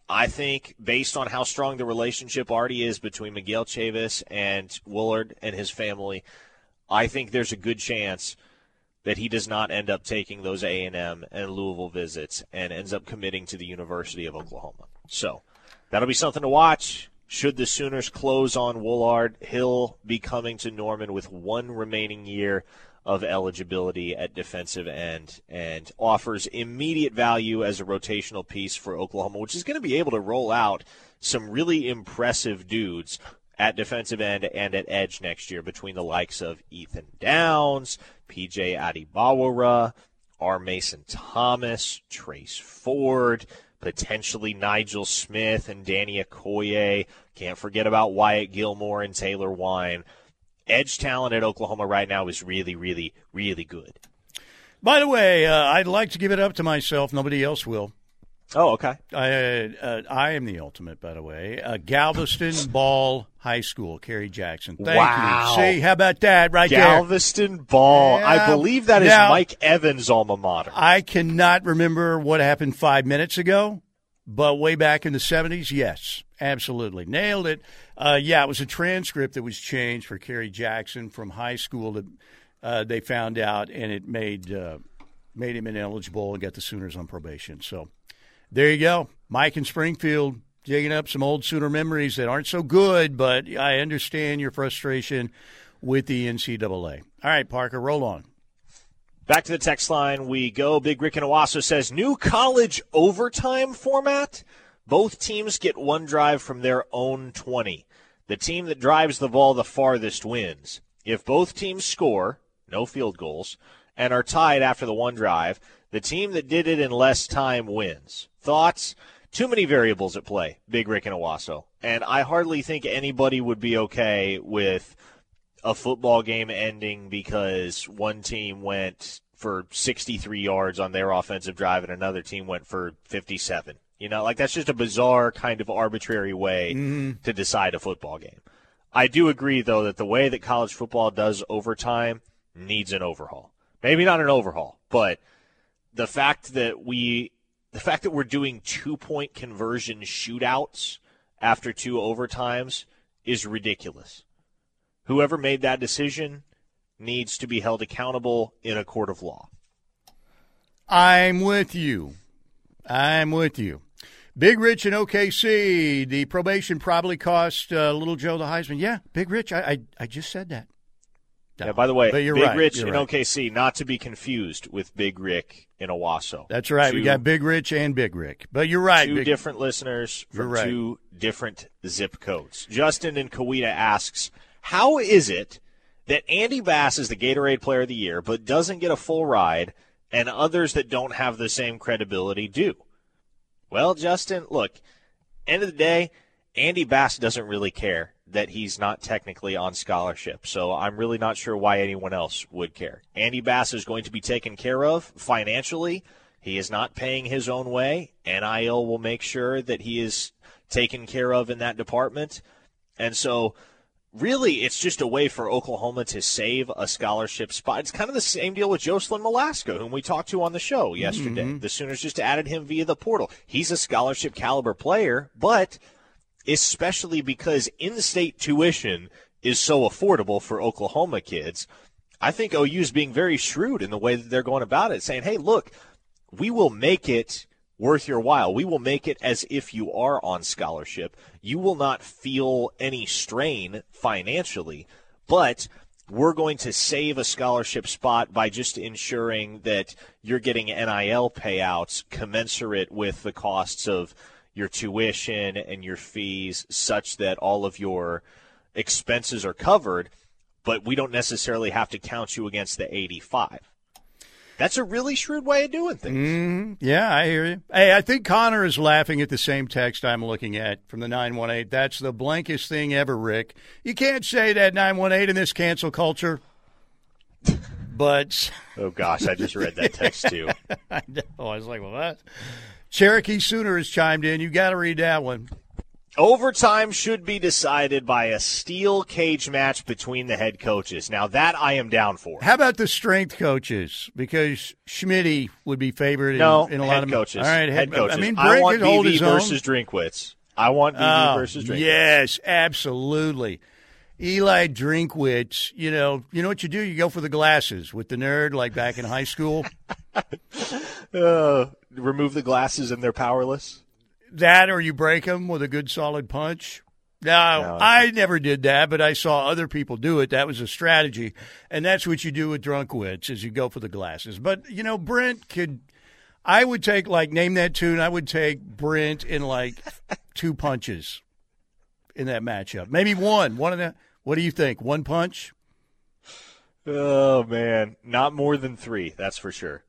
[0.09, 5.35] I think based on how strong the relationship already is between Miguel Chavis and Woullard
[5.43, 6.23] and his family,
[6.89, 8.37] I think there's a good chance
[9.03, 13.05] that he does not end up taking those A&M and Louisville visits and ends up
[13.05, 14.85] committing to the University of Oklahoma.
[15.09, 15.43] So,
[15.91, 17.09] that'll be something to watch.
[17.29, 22.65] Should the Sooners close on Woullard, he'll be coming to Norman with one remaining year
[23.07, 29.39] of eligibility at defensive end and offers immediate value as a rotational piece for Oklahoma,
[29.39, 30.83] which is going to be able to roll out
[31.21, 33.21] some really impressive dudes
[33.59, 37.97] at defensive end and at edge next year between the likes of Ethan Downs,
[38.29, 39.93] PJ Adebawore,
[40.41, 40.59] R.
[40.59, 43.47] Mason Thomas, Trace Ford,
[43.81, 47.07] potentially Nigel Smith and Danny Okoye.
[47.37, 50.03] Can't forget about Wyatt Gilmore and Taylor Wein
[50.67, 53.99] edge talent at Oklahoma right now is really, really, really good.
[54.83, 57.13] By the way, uh, I'd like to give it up to myself.
[57.13, 57.93] Nobody else will.
[58.55, 58.97] Oh, okay.
[59.13, 61.61] I uh, I am the ultimate, by the way.
[61.61, 64.77] Uh, Galveston Ball High School, Kerry Jackson.
[64.77, 65.57] Thank wow.
[65.57, 65.63] you.
[65.63, 67.65] See, how about that right Galveston there?
[67.65, 68.21] Ball.
[68.21, 68.29] Yeah.
[68.29, 70.71] I believe that is now, Mike Evans' alma mater.
[70.75, 73.83] I cannot remember what happened five minutes ago,
[74.29, 77.05] but way back in the 70s, yes, absolutely.
[77.05, 77.63] Nailed it.
[77.97, 81.93] Uh, yeah, it was a transcript that was changed for Kerry Jackson from high school
[81.93, 82.05] that
[82.63, 84.79] uh, they found out, and it made uh,
[85.35, 87.61] made him ineligible and got the Sooners on probation.
[87.61, 87.89] So
[88.53, 92.63] there you go, Mike in Springfield digging up some old Sooner memories that aren't so
[92.63, 95.31] good, but I understand your frustration
[95.81, 97.03] with the NCAA.
[97.23, 98.25] All right, Parker, roll on.
[99.27, 100.79] Back to the text line we go.
[100.81, 104.45] Big Rick in Owasso says new college overtime format.
[104.87, 107.87] Both teams get one drive from their own 20.
[108.29, 110.81] The team that drives the ball the farthest wins.
[111.05, 112.39] If both teams score,
[112.71, 113.57] no field goals,
[113.97, 115.59] and are tied after the one drive,
[115.91, 118.29] the team that did it in less time wins.
[118.41, 118.95] Thoughts?
[119.33, 121.65] Too many variables at play, Big Rick and Owasso.
[121.83, 124.95] And I hardly think anybody would be okay with
[125.65, 131.83] a football game ending because one team went for 63 yards on their offensive drive
[131.83, 133.77] and another team went for 57.
[133.99, 137.23] You know, like that's just a bizarre kind of arbitrary way mm-hmm.
[137.23, 138.41] to decide a football game.
[138.93, 142.21] I do agree though that the way that college football does overtime
[142.55, 143.53] needs an overhaul.
[143.83, 145.21] Maybe not an overhaul, but
[145.95, 147.33] the fact that we
[147.73, 150.99] the fact that we're doing two-point conversion shootouts
[151.41, 152.85] after two overtimes
[153.25, 154.25] is ridiculous.
[155.05, 156.45] Whoever made that decision
[156.99, 159.49] needs to be held accountable in a court of law.
[160.89, 162.15] I'm with you.
[162.89, 163.83] I'm with you.
[164.39, 168.79] Big Rich in OKC, the probation probably cost uh, Little Joe the Heisman.
[168.79, 170.69] Yeah, Big Rich, I I, I just said that.
[171.59, 173.09] Yeah, by the way, Big right, Rich in right.
[173.09, 176.47] OKC, not to be confused with Big Rick in Owasso.
[176.49, 176.91] That's right.
[176.91, 178.47] Two, we got Big Rich and Big Rick.
[178.53, 179.09] But you're right.
[179.09, 180.65] Two Big, different listeners from right.
[180.65, 182.67] two different zip codes.
[182.69, 185.61] Justin in Coweta asks, how is it
[186.07, 189.25] that Andy Bass is the Gatorade Player of the Year but doesn't get a full
[189.25, 189.73] ride
[190.13, 192.75] and others that don't have the same credibility do?
[193.71, 194.73] Well, Justin, look,
[195.47, 196.11] end of the day,
[196.55, 200.47] Andy Bass doesn't really care that he's not technically on scholarship.
[200.47, 203.03] So I'm really not sure why anyone else would care.
[203.15, 206.03] Andy Bass is going to be taken care of financially.
[206.41, 208.13] He is not paying his own way.
[208.25, 210.33] NIL will make sure that he is
[210.69, 212.43] taken care of in that department.
[212.99, 213.55] And so
[214.21, 217.81] really it's just a way for Oklahoma to save a scholarship spot.
[217.81, 220.59] It's kind of the same deal with Jocelyn Malaska, whom we talked to on the
[220.59, 221.45] show yesterday.
[221.45, 221.59] Mm-hmm.
[221.59, 223.31] The Sooners just added him via the portal.
[223.47, 225.79] He's a scholarship caliber player, but
[226.47, 229.11] especially because in-state tuition
[229.43, 231.67] is so affordable for Oklahoma kids,
[232.21, 235.03] I think OU is being very shrewd in the way that they're going about it,
[235.03, 235.71] saying, "Hey, look,
[236.31, 237.47] we will make it."
[237.79, 238.55] Worth your while.
[238.55, 241.17] We will make it as if you are on scholarship.
[241.41, 244.87] You will not feel any strain financially,
[245.27, 245.69] but
[246.11, 252.05] we're going to save a scholarship spot by just ensuring that you're getting NIL payouts
[252.11, 254.15] commensurate with the costs of
[254.55, 258.23] your tuition and your fees, such that all of your
[258.75, 260.09] expenses are covered,
[260.65, 263.71] but we don't necessarily have to count you against the 85.
[264.59, 266.17] That's a really shrewd way of doing things.
[266.17, 267.63] Mm, yeah, I hear you.
[267.73, 271.09] Hey, I think Connor is laughing at the same text I'm looking at from the
[271.09, 271.69] 918.
[271.69, 273.55] That's the blankest thing ever, Rick.
[273.85, 276.41] You can't say that 918 in this cancel culture.
[277.97, 278.51] But.
[278.77, 280.51] oh, gosh, I just read that text too.
[280.91, 281.23] I know.
[281.39, 282.19] I was like, well, what?
[282.91, 284.43] Cherokee Sooner has chimed in.
[284.43, 285.49] You got to read that one.
[286.19, 291.11] Overtime should be decided by a steel cage match between the head coaches.
[291.11, 292.41] Now that I am down for.
[292.41, 294.09] How about the strength coaches?
[294.17, 297.47] Because Schmitty would be favored no, in, in a lot of coaches.
[297.47, 298.17] All right, head, head coaches.
[298.17, 299.61] I mean, I want BV versus.
[299.61, 300.35] Drinkwitz.
[300.57, 301.81] I want BV oh, versus Drinkwitz.
[301.81, 303.61] Yes, absolutely.
[304.19, 306.81] Eli Drinkwitz, you know, you know what you do?
[306.81, 309.67] You go for the glasses with the nerd, like back in high school.
[311.15, 313.83] uh, remove the glasses and they're powerless.
[314.37, 316.83] That or you break them with a good solid punch.
[317.23, 320.31] No, no I never did that, but I saw other people do it.
[320.31, 321.33] That was a strategy,
[321.71, 324.39] and that's what you do with Drinkwitz is you go for the glasses.
[324.39, 325.81] But you know, Brent could.
[326.45, 327.99] I would take like name that tune.
[327.99, 329.75] I would take Brent in like
[330.35, 331.23] two punches
[332.15, 333.57] in that matchup, maybe one.
[333.57, 333.95] One of the.
[334.23, 334.83] What do you think?
[334.83, 335.55] One punch?
[336.87, 339.15] Oh man, not more than three.
[339.17, 339.86] That's for sure.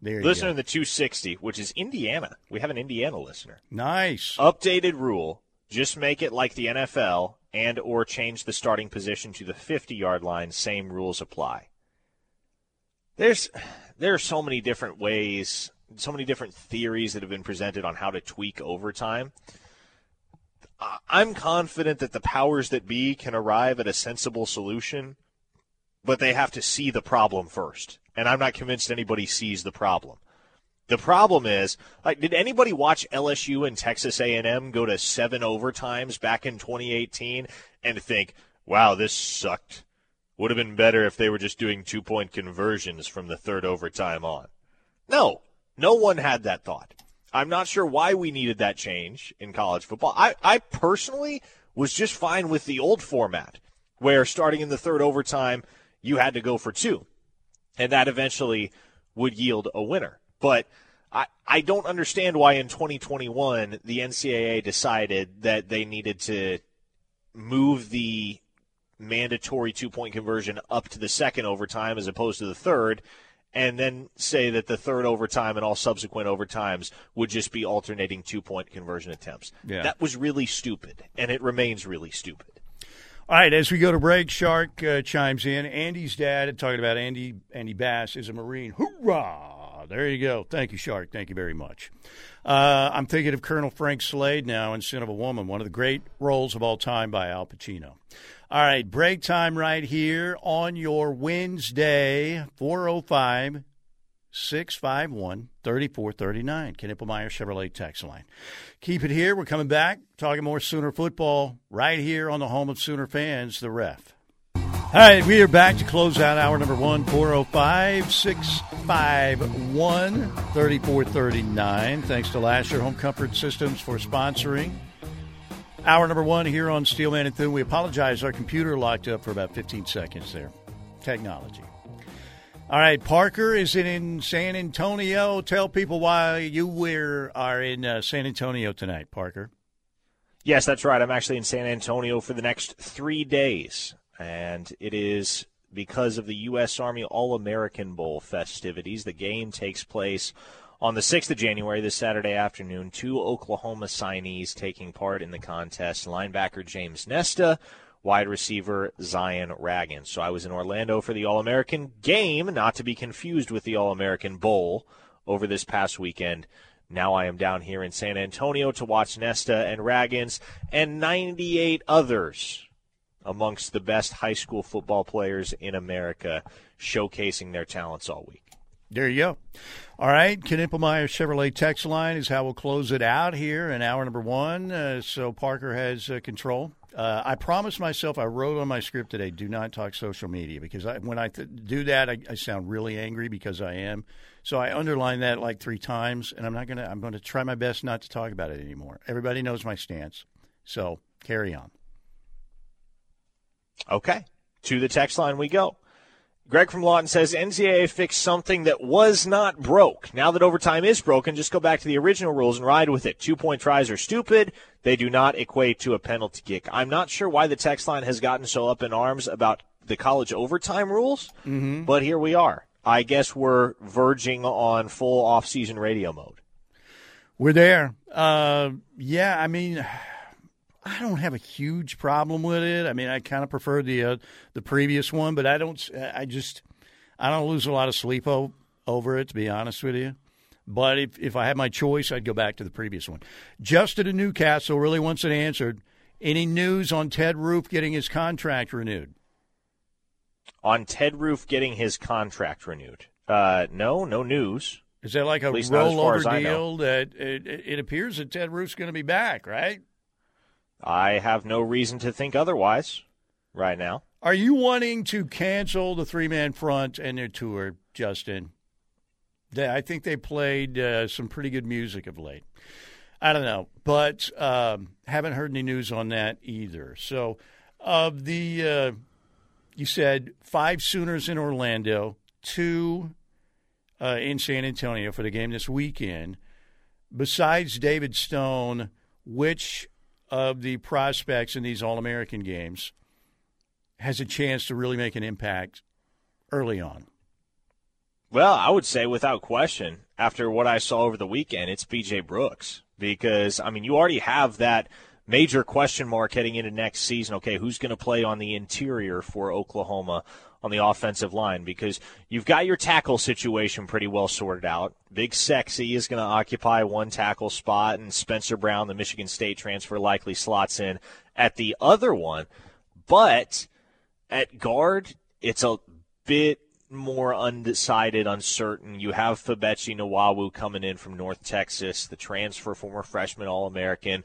[0.00, 2.36] There listener in the 260, which is Indiana.
[2.50, 3.60] We have an Indiana listener.
[3.70, 4.36] Nice.
[4.38, 9.44] Updated rule: just make it like the NFL, and or change the starting position to
[9.44, 10.50] the 50-yard line.
[10.52, 11.68] Same rules apply.
[13.16, 13.48] There's
[13.98, 17.96] there are so many different ways, so many different theories that have been presented on
[17.96, 19.32] how to tweak overtime.
[21.08, 25.16] I'm confident that the powers that be can arrive at a sensible solution,
[26.06, 29.72] but they have to see the problem first and I'm not convinced anybody sees the
[29.72, 30.18] problem.
[30.88, 36.18] The problem is, like, did anybody watch LSU and Texas A&M go to seven overtimes
[36.18, 37.48] back in 2018
[37.82, 39.84] and think, "Wow, this sucked"?
[40.38, 44.24] Would have been better if they were just doing two-point conversions from the third overtime
[44.24, 44.48] on.
[45.08, 45.42] No,
[45.76, 46.94] no one had that thought.
[47.32, 50.14] I'm not sure why we needed that change in college football.
[50.16, 51.42] I, I personally
[51.74, 53.58] was just fine with the old format,
[53.96, 55.64] where starting in the third overtime,
[56.06, 57.06] you had to go for two
[57.78, 58.72] and that eventually
[59.14, 60.18] would yield a winner.
[60.40, 60.66] But
[61.12, 66.58] I, I don't understand why in 2021 the NCAA decided that they needed to
[67.34, 68.40] move the
[68.98, 73.02] mandatory two point conversion up to the second overtime as opposed to the third,
[73.52, 78.22] and then say that the third overtime and all subsequent overtimes would just be alternating
[78.22, 79.52] two point conversion attempts.
[79.64, 79.82] Yeah.
[79.82, 82.55] That was really stupid, and it remains really stupid.
[83.28, 85.66] All right, as we go to break, Shark uh, chimes in.
[85.66, 88.70] Andy's dad, talking about Andy Andy Bass, is a Marine.
[88.70, 89.88] Hoorah!
[89.88, 90.46] There you go.
[90.48, 91.10] Thank you, Shark.
[91.10, 91.90] Thank you very much.
[92.44, 95.64] Uh, I'm thinking of Colonel Frank Slade now in Scent of a Woman, one of
[95.64, 97.94] the great roles of all time by Al Pacino.
[98.48, 103.64] All right, break time right here on your Wednesday, 405
[104.36, 106.74] 651 3439.
[106.74, 108.24] Knippelmeyer Chevrolet text line.
[108.80, 109.34] Keep it here.
[109.34, 113.60] We're coming back, talking more Sooner football right here on the home of Sooner fans,
[113.60, 114.14] the ref.
[114.54, 122.02] All right, we are back to close out hour number one, 405 651 3439.
[122.02, 124.72] Thanks to Lasher Home Comfort Systems for sponsoring.
[125.84, 127.52] Hour number one here on Steelman and Thune.
[127.52, 128.22] We apologize.
[128.22, 130.50] Our computer locked up for about 15 seconds there.
[131.00, 131.62] Technology.
[132.68, 135.40] All right, Parker is it in San Antonio.
[135.40, 139.50] Tell people why you were, are in uh, San Antonio tonight, Parker.
[140.42, 141.00] Yes, that's right.
[141.00, 146.26] I'm actually in San Antonio for the next three days, and it is because of
[146.26, 146.80] the U.S.
[146.80, 149.04] Army All American Bowl festivities.
[149.04, 150.32] The game takes place
[150.80, 152.90] on the 6th of January, this Saturday afternoon.
[152.90, 157.60] Two Oklahoma signees taking part in the contest linebacker James Nesta
[158.06, 160.06] wide receiver Zion Ragins.
[160.06, 163.64] So I was in Orlando for the All American game, not to be confused with
[163.64, 164.86] the All American Bowl
[165.26, 166.46] over this past weekend.
[166.88, 170.38] Now I am down here in San Antonio to watch Nesta and Ragins
[170.70, 172.68] and 98 others
[173.24, 176.44] amongst the best high school football players in America
[176.78, 178.44] showcasing their talents all week.
[178.88, 179.38] There you go.
[179.98, 184.04] All right, Knippelmeyer Chevrolet text line is how we'll close it out here in hour
[184.04, 184.70] number one.
[184.70, 186.70] Uh, so Parker has uh, control.
[186.96, 190.62] Uh, I promised myself I wrote on my script today, do not talk social media
[190.62, 194.06] because I, when I th- do that, I, I, sound really angry because I am.
[194.42, 196.88] So I underlined that like three times, and I'm not gonna.
[196.90, 199.00] I'm going to try my best not to talk about it anymore.
[199.06, 200.24] Everybody knows my stance,
[200.64, 201.70] so carry on.
[203.90, 204.24] Okay.
[204.62, 205.76] To the text line we go.
[206.48, 210.14] Greg from Lawton says NCAA fixed something that was not broke.
[210.14, 213.04] Now that overtime is broken, just go back to the original rules and ride with
[213.04, 213.18] it.
[213.18, 214.52] Two point tries are stupid.
[214.84, 216.68] They do not equate to a penalty kick.
[216.72, 219.96] I'm not sure why the text line has gotten so up in arms about the
[219.96, 221.82] college overtime rules, Mm-hmm.
[221.84, 222.66] but here we are.
[222.84, 226.40] I guess we're verging on full off-season radio mode.
[227.38, 227.94] We're there.
[228.12, 229.84] Uh, yeah, I mean,
[230.86, 232.86] I don't have a huge problem with it.
[232.86, 234.16] I mean, I kind of prefer the uh,
[234.54, 235.90] the previous one, but I don't.
[236.14, 236.62] I just
[237.18, 238.52] I don't lose a lot of sleep o-
[238.86, 240.14] over it, to be honest with you.
[240.66, 243.20] But if if I had my choice, I'd go back to the previous one.
[243.60, 245.80] Justin in Newcastle really wants it answered.
[246.20, 249.14] Any news on Ted Roof getting his contract renewed?
[250.62, 253.06] On Ted Roof getting his contract renewed.
[253.28, 254.82] Uh, no, no news.
[255.02, 258.30] Is that like a least not as far rollover deal that it, it appears that
[258.30, 259.80] Ted Roof's going to be back, right?
[260.82, 263.02] I have no reason to think otherwise
[263.54, 264.02] right now.
[264.22, 268.50] Are you wanting to cancel the three man front and their tour, Justin?
[269.56, 272.44] I think they played uh, some pretty good music of late.
[273.20, 276.94] I don't know, but um, haven't heard any news on that either.
[276.98, 277.38] So,
[277.80, 278.92] of the, uh,
[279.74, 283.14] you said five Sooners in Orlando, two
[284.00, 286.36] uh, in San Antonio for the game this weekend.
[287.16, 288.90] Besides David Stone,
[289.24, 289.88] which
[290.30, 292.92] of the prospects in these All American games
[293.98, 295.82] has a chance to really make an impact
[296.52, 297.06] early on?
[298.30, 302.26] Well, I would say without question, after what I saw over the weekend, it's BJ
[302.26, 302.82] Brooks.
[302.98, 304.88] Because, I mean, you already have that
[305.26, 307.36] major question mark heading into next season.
[307.36, 310.24] Okay, who's going to play on the interior for Oklahoma
[310.62, 311.64] on the offensive line?
[311.64, 314.94] Because you've got your tackle situation pretty well sorted out.
[315.12, 319.58] Big Sexy is going to occupy one tackle spot, and Spencer Brown, the Michigan State
[319.58, 320.98] transfer, likely slots in
[321.34, 322.46] at the other one.
[323.06, 323.66] But
[324.30, 325.76] at guard, it's a
[326.26, 326.60] bit
[326.90, 329.00] more undecided, uncertain.
[329.00, 334.24] You have Febechi Nwaiwu coming in from North Texas, the transfer former freshman All American.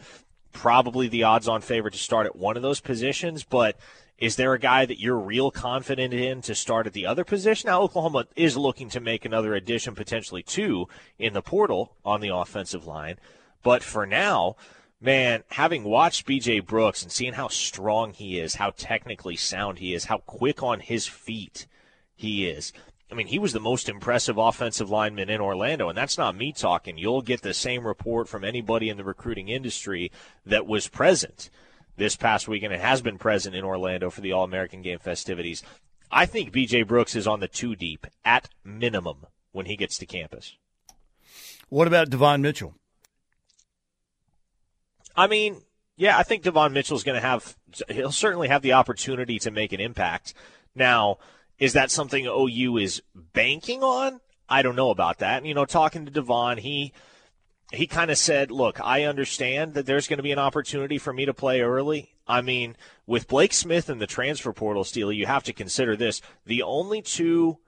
[0.52, 3.78] Probably the odds on favorite to start at one of those positions, but
[4.18, 7.70] is there a guy that you're real confident in to start at the other position?
[7.70, 10.88] Now, Oklahoma is looking to make another addition, potentially two,
[11.18, 13.18] in the portal on the offensive line.
[13.64, 14.58] But for now,
[15.02, 19.96] man, having watched BJ Brooks and seeing how strong he is, how technically sound he
[19.96, 21.66] is, how quick on his feet
[22.16, 22.74] he is.
[23.12, 26.54] I mean, he was the most impressive offensive lineman in Orlando, and that's not me
[26.54, 26.98] talking.
[26.98, 30.12] You'll get the same report from anybody in the recruiting industry
[30.46, 31.50] that was present
[31.98, 35.62] this past weekend and has been present in Orlando for the All American Game festivities.
[36.10, 40.06] I think BJ Brooks is on the two deep at minimum when he gets to
[40.06, 40.56] campus.
[41.68, 42.76] What about Devon Mitchell?
[45.18, 45.62] I mean,
[45.98, 47.58] yeah, I think Devon Mitchell's going to have,
[47.90, 50.34] he'll certainly have the opportunity to make an impact.
[50.74, 51.18] Now,
[51.62, 54.20] is that something OU is banking on?
[54.50, 55.46] I don't know about that.
[55.46, 56.92] You know, talking to Devon, he,
[57.72, 61.14] he kind of said, look, I understand that there's going to be an opportunity for
[61.14, 62.16] me to play early.
[62.28, 66.20] I mean, with Blake Smith and the transfer portal, Steely, you have to consider this.
[66.48, 67.60] The only two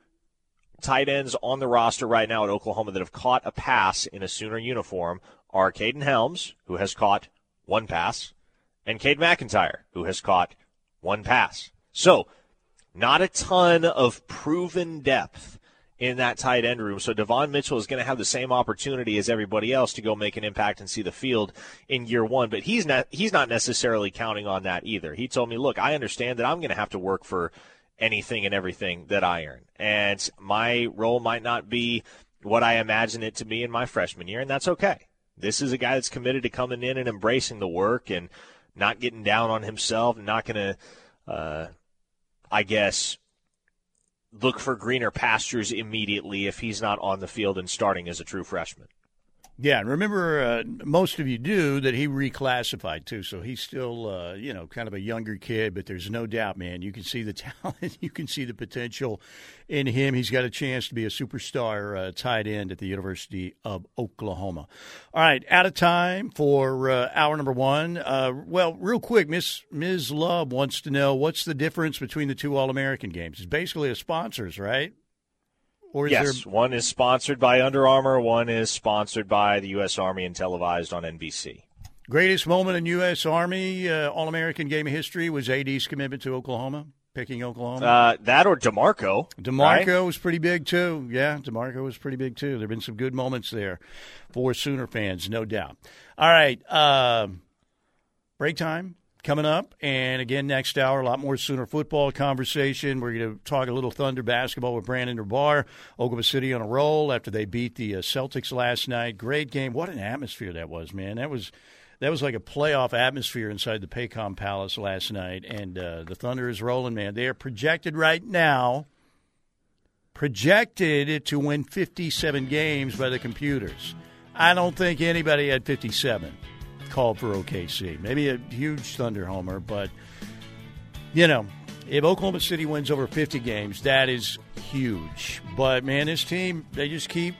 [0.81, 4.23] tight ends on the roster right now at Oklahoma that have caught a pass in
[4.23, 5.21] a Sooner uniform
[5.51, 7.27] are Kaden Helms, who has caught
[7.65, 8.33] one pass,
[8.87, 10.55] and Cade McIntyre, who has caught
[10.99, 11.69] one pass.
[11.91, 12.27] So,
[12.93, 15.59] not a ton of proven depth
[15.99, 16.99] in that tight end room.
[16.99, 20.15] So Devon Mitchell is going to have the same opportunity as everybody else to go
[20.15, 21.53] make an impact and see the field
[21.87, 22.49] in year one.
[22.49, 25.13] But he's not he's not necessarily counting on that either.
[25.13, 27.51] He told me, look, I understand that I'm going to have to work for
[27.99, 32.03] anything and everything that I earn, and my role might not be
[32.41, 35.07] what I imagine it to be in my freshman year, and that's okay.
[35.37, 38.29] This is a guy that's committed to coming in and embracing the work and
[38.75, 41.67] not getting down on himself, not going to, uh,
[42.53, 43.17] I guess,
[44.31, 48.23] look for greener pastures immediately if he's not on the field and starting as a
[48.23, 48.89] true freshman.
[49.59, 54.09] Yeah, and remember, uh, most of you do that he reclassified too, so he's still,
[54.09, 55.75] uh, you know, kind of a younger kid.
[55.75, 59.21] But there's no doubt, man, you can see the talent, you can see the potential
[59.69, 60.15] in him.
[60.15, 63.85] He's got a chance to be a superstar uh, tight end at the University of
[63.95, 64.67] Oklahoma.
[65.13, 67.97] All right, out of time for uh, hour number one.
[67.97, 70.09] Uh, well, real quick, Miss Ms.
[70.09, 73.37] Love wants to know what's the difference between the two All American games.
[73.37, 74.93] It's basically a sponsors, right?
[75.93, 79.99] Or yes, there one is sponsored by Under Armour, one is sponsored by the U.S.
[79.99, 81.61] Army and televised on NBC.
[82.09, 83.27] Greatest moment in U.S.
[83.27, 87.85] Army uh, All American game of history was AD's commitment to Oklahoma, picking Oklahoma.
[87.85, 89.31] Uh, that or DeMarco.
[89.39, 89.99] DeMarco right?
[89.99, 91.07] was pretty big too.
[91.11, 92.53] Yeah, DeMarco was pretty big too.
[92.53, 93.79] There have been some good moments there
[94.31, 95.77] for Sooner fans, no doubt.
[96.17, 97.43] All right, um,
[98.39, 98.95] break time.
[99.23, 99.73] Coming up.
[99.79, 102.99] And again, next hour, a lot more Sooner football conversation.
[102.99, 105.63] We're going to talk a little Thunder basketball with Brandon Rahbar.
[105.93, 109.17] Oklahoma City on a roll after they beat the uh, Celtics last night.
[109.17, 109.71] Great game.
[109.71, 111.15] What an atmosphere that was, man.
[111.15, 111.51] That was.
[111.99, 116.15] That was like a playoff atmosphere inside the Paycom Palace last night, and uh, the
[116.15, 117.13] Thunder is rolling, man.
[117.13, 118.87] They are projected right now,
[120.13, 123.95] projected to win 57 games by the computers.
[124.35, 126.35] I don't think anybody had 57
[126.93, 127.99] called for OKC.
[127.99, 129.89] Maybe a huge Thunder homer, but
[131.13, 131.47] you know,
[131.89, 134.37] if Oklahoma City wins over 50 games, that is
[134.71, 135.41] huge.
[135.57, 137.33] But man, this team, they just keep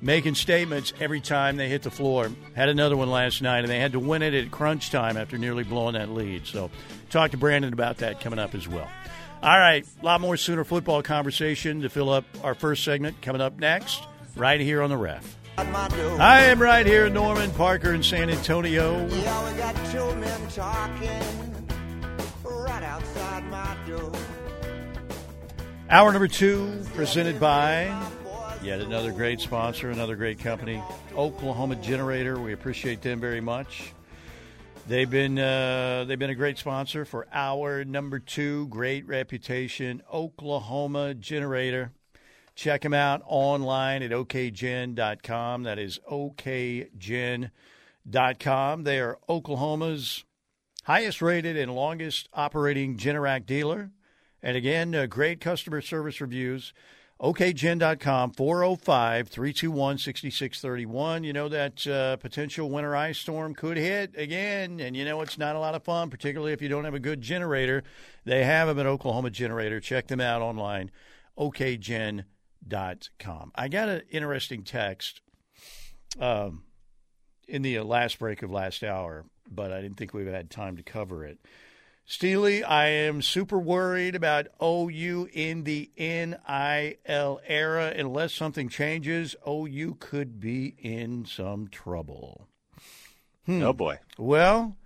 [0.00, 2.30] making statements every time they hit the floor.
[2.56, 5.36] Had another one last night, and they had to win it at crunch time after
[5.36, 6.46] nearly blowing that lead.
[6.46, 6.70] So,
[7.10, 8.88] talk to Brandon about that coming up as well.
[9.42, 13.42] All right, a lot more Sooner football conversation to fill up our first segment coming
[13.42, 14.02] up next,
[14.36, 15.36] right here on the ref.
[15.60, 19.06] I am right here in Norman, Parker, in San Antonio.
[19.08, 21.66] Yeah, we got two men talking
[22.44, 24.12] right outside my door.
[25.90, 27.94] Hour number two, presented by
[28.62, 30.82] yet another great sponsor, another great company,
[31.14, 32.40] Oklahoma Generator.
[32.40, 33.92] We appreciate them very much.
[34.88, 41.12] They've been uh, they've been a great sponsor for our number two, great reputation, Oklahoma
[41.14, 41.92] Generator.
[42.60, 45.62] Check them out online at okgen.com.
[45.62, 47.48] That is okgen.com.
[48.84, 50.24] They are Oklahoma's
[50.84, 53.92] highest rated and longest operating Generac dealer.
[54.42, 56.74] And again, uh, great customer service reviews.
[57.18, 61.24] OKGen.com, 405 321 6631.
[61.24, 65.38] You know that uh, potential winter ice storm could hit again, and you know it's
[65.38, 67.84] not a lot of fun, particularly if you don't have a good generator.
[68.26, 69.80] They have them at Oklahoma Generator.
[69.80, 70.90] Check them out online,
[71.38, 72.26] OKGen.com
[73.18, 73.52] com.
[73.54, 75.20] I got an interesting text
[76.18, 76.64] um,
[77.48, 80.82] in the last break of last hour, but I didn't think we've had time to
[80.82, 81.38] cover it.
[82.06, 87.94] Steely, I am super worried about OU in the NIL era.
[87.96, 92.48] Unless something changes, OU could be in some trouble.
[93.46, 93.62] Hmm.
[93.62, 94.00] Oh boy.
[94.18, 94.76] Well,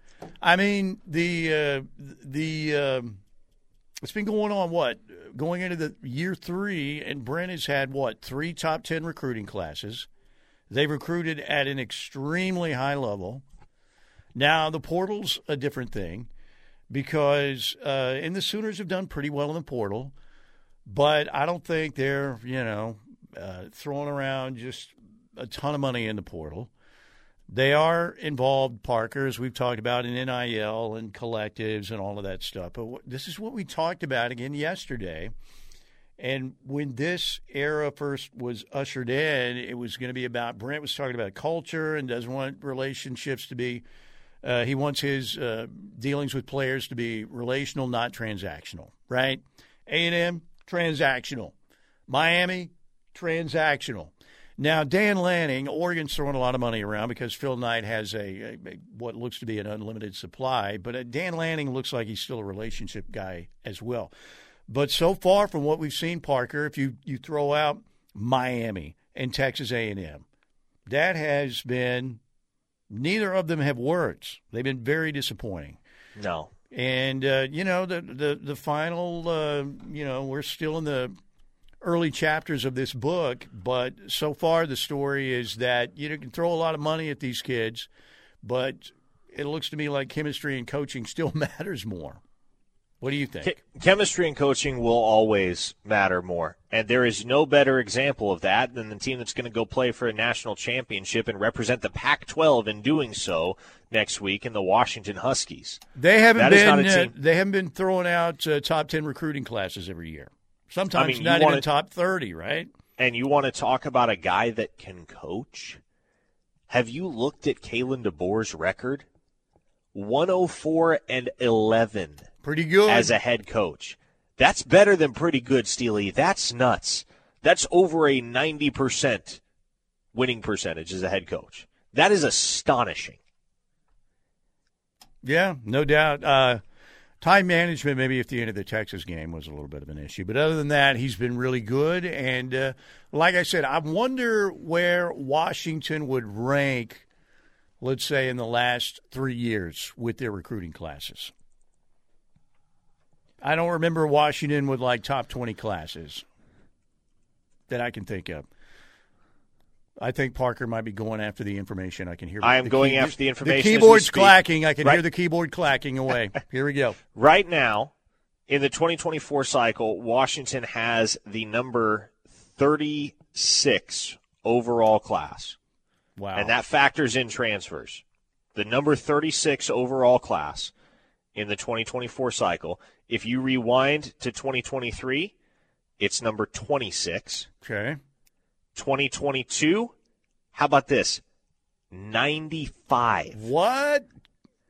[0.42, 3.02] I mean the uh, the uh,
[4.04, 4.98] it's been going on what
[5.34, 10.08] going into the year three, and Brent has had what three top ten recruiting classes.
[10.70, 13.42] They've recruited at an extremely high level.
[14.34, 16.28] Now the portal's a different thing
[16.92, 20.12] because uh, and the Sooners have done pretty well in the portal,
[20.86, 22.98] but I don't think they're you know
[23.34, 24.90] uh, throwing around just
[25.38, 26.68] a ton of money in the portal.
[27.48, 32.24] They are involved, Parker, as we've talked about in NIL and collectives and all of
[32.24, 32.72] that stuff.
[32.72, 35.30] But this is what we talked about again yesterday.
[36.18, 40.80] And when this era first was ushered in, it was going to be about Brent
[40.80, 43.82] was talking about culture and doesn't want relationships to be.
[44.42, 45.66] Uh, he wants his uh,
[45.98, 48.90] dealings with players to be relational, not transactional.
[49.08, 49.42] Right?
[49.86, 51.52] A and M transactional,
[52.06, 52.70] Miami
[53.14, 54.10] transactional.
[54.56, 58.18] Now, Dan Lanning, Oregon's throwing a lot of money around because Phil Knight has a,
[58.18, 62.06] a, a what looks to be an unlimited supply, but uh, Dan Lanning looks like
[62.06, 64.12] he's still a relationship guy as well.
[64.68, 67.82] But so far from what we've seen, Parker, if you, you throw out
[68.14, 70.24] Miami and Texas A&M,
[70.86, 72.20] that has been
[72.88, 74.40] neither of them have worked.
[74.52, 75.78] They've been very disappointing.
[76.22, 76.50] No.
[76.70, 81.12] And uh, you know the the the final, uh, you know, we're still in the
[81.84, 86.52] early chapters of this book, but so far the story is that you can throw
[86.52, 87.88] a lot of money at these kids,
[88.42, 88.90] but
[89.28, 92.20] it looks to me like chemistry and coaching still matters more.
[93.04, 93.62] What do you think?
[93.82, 96.56] Chemistry and coaching will always matter more.
[96.72, 99.66] And there is no better example of that than the team that's going to go
[99.66, 103.58] play for a national championship and represent the Pac 12 in doing so
[103.90, 105.80] next week in the Washington Huskies.
[105.94, 110.08] They haven't, been, uh, they haven't been throwing out uh, top 10 recruiting classes every
[110.08, 110.30] year.
[110.68, 112.68] Sometimes I mean, not even to, top 30, right?
[112.98, 115.78] And you want to talk about a guy that can coach?
[116.68, 119.04] Have you looked at Kalen DeBoer's record?
[119.92, 122.16] 104 and 11.
[122.42, 122.90] Pretty good.
[122.90, 123.98] As a head coach.
[124.36, 126.10] That's better than pretty good, Steely.
[126.10, 127.04] That's nuts.
[127.42, 129.40] That's over a 90%
[130.14, 131.68] winning percentage as a head coach.
[131.92, 133.18] That is astonishing.
[135.22, 136.24] Yeah, no doubt.
[136.24, 136.58] Uh,
[137.24, 139.88] Time management, maybe at the end of the Texas game, was a little bit of
[139.88, 140.26] an issue.
[140.26, 142.04] But other than that, he's been really good.
[142.04, 142.72] And uh,
[143.12, 147.06] like I said, I wonder where Washington would rank,
[147.80, 151.32] let's say, in the last three years with their recruiting classes.
[153.42, 156.26] I don't remember Washington with like top 20 classes
[157.70, 158.44] that I can think of.
[160.00, 162.08] I think Parker might be going after the information.
[162.08, 162.40] I can hear.
[162.42, 164.64] I am going key- after the information The keyboard's clacking.
[164.64, 164.94] I can Right.
[164.94, 166.30] hear the keyboard clacking away.
[166.50, 166.96] Here we go.
[167.14, 167.92] Right now,
[168.48, 175.56] in the 2024 cycle, Washington has the number 36 overall class.
[176.16, 176.36] Wow.
[176.36, 178.04] and that factors in transfers.
[178.54, 180.70] The number 36 overall class
[181.34, 182.80] in the 2024 cycle.
[183.08, 185.34] If you rewind to 2023,
[185.98, 187.48] it's number 26.
[187.64, 187.96] okay.
[188.74, 189.90] 2022,
[190.52, 191.20] how about this?
[191.90, 193.36] 95.
[193.36, 194.06] What?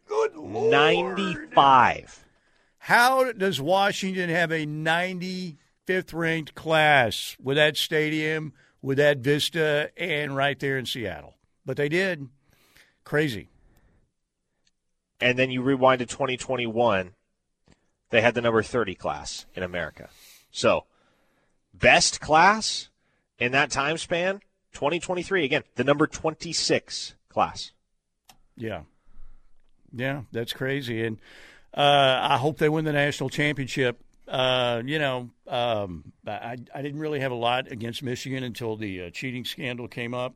[0.07, 0.71] Good lord.
[0.71, 2.25] 95.
[2.79, 8.53] How does Washington have a 95th ranked class with that stadium,
[8.83, 11.35] with that vista, and right there in Seattle?
[11.65, 12.29] But they did.
[13.05, 13.49] Crazy.
[15.21, 17.13] And then you rewind to 2021,
[18.11, 20.11] they had the number 30 class in America.
[20.51, 20.85] So,
[21.73, 22.91] best class
[23.39, 24.41] in that time span,
[24.73, 27.73] 2023, again, the number 26 class.
[28.57, 28.83] Yeah.
[29.93, 31.05] Yeah, that's crazy.
[31.05, 31.19] And
[31.73, 34.01] uh, I hope they win the national championship.
[34.27, 39.03] Uh, you know, um, I, I didn't really have a lot against Michigan until the
[39.03, 40.35] uh, cheating scandal came up.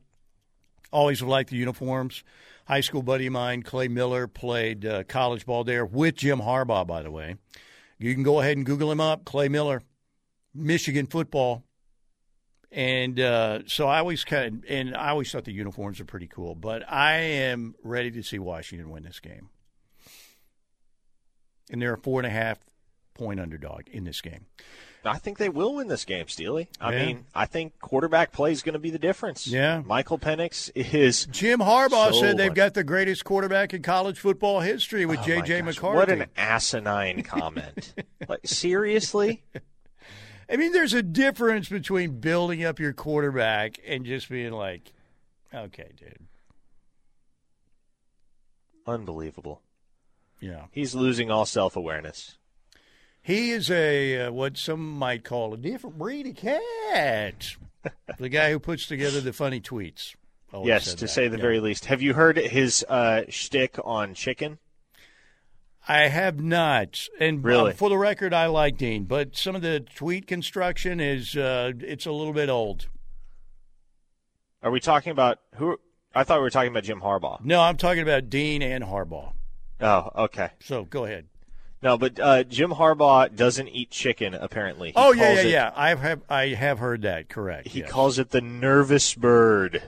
[0.91, 2.23] Always liked the uniforms.
[2.65, 6.85] High school buddy of mine, Clay Miller, played uh, college ball there with Jim Harbaugh,
[6.85, 7.35] by the way.
[7.97, 9.81] You can go ahead and Google him up, Clay Miller,
[10.53, 11.63] Michigan football.
[12.71, 16.27] And uh, so I always kind of, and I always thought the uniforms are pretty
[16.27, 16.53] cool.
[16.55, 19.49] But I am ready to see Washington win this game.
[21.71, 22.59] And they're a four and a half
[23.13, 24.45] point underdog in this game.
[25.05, 26.67] I think they will win this game, Steely.
[26.81, 27.05] I Yeah.
[27.05, 29.47] mean, I think quarterback play is going to be the difference.
[29.47, 29.81] Yeah.
[29.85, 31.25] Michael Penix is.
[31.27, 35.19] Jim Harbaugh So said they've much- got the greatest quarterback in college football history with
[35.21, 35.61] Oh J.J.
[35.61, 35.95] McCarthy.
[35.97, 37.93] What an asinine comment.
[38.27, 39.41] like, seriously?
[40.51, 44.91] I mean, there's a difference between building up your quarterback and just being like,
[45.53, 46.17] okay, dude.
[48.87, 49.61] Unbelievable.
[50.39, 50.65] Yeah.
[50.71, 52.37] He's losing all self awareness.
[53.21, 57.55] He is a uh, what some might call a different breed of cat.
[58.17, 60.15] the guy who puts together the funny tweets.
[60.51, 61.07] Always Yes, to that.
[61.09, 61.41] say the Yeah.
[61.43, 61.85] very least.
[61.85, 64.57] Have you heard his uh, shtick on chicken?
[65.87, 67.71] I have not, and Really?
[67.71, 71.71] um, for the record, I like Dean, but some of the tweet construction is uh,
[71.79, 72.87] it's a little bit old.
[74.61, 75.79] Are we talking about who?
[76.13, 77.43] I thought we were talking about Jim Harbaugh.
[77.43, 79.33] No, I'm talking about Dean and Harbaugh.
[79.81, 80.49] Oh, okay.
[80.59, 81.25] So go ahead.
[81.81, 84.33] No, but uh, Jim Harbaugh doesn't eat chicken.
[84.33, 84.89] Apparently.
[84.89, 85.71] He oh yeah, yeah, it- yeah.
[85.75, 87.29] I have I have heard that.
[87.29, 87.69] Correct.
[87.69, 87.89] He yes.
[87.89, 89.81] calls it the nervous bird.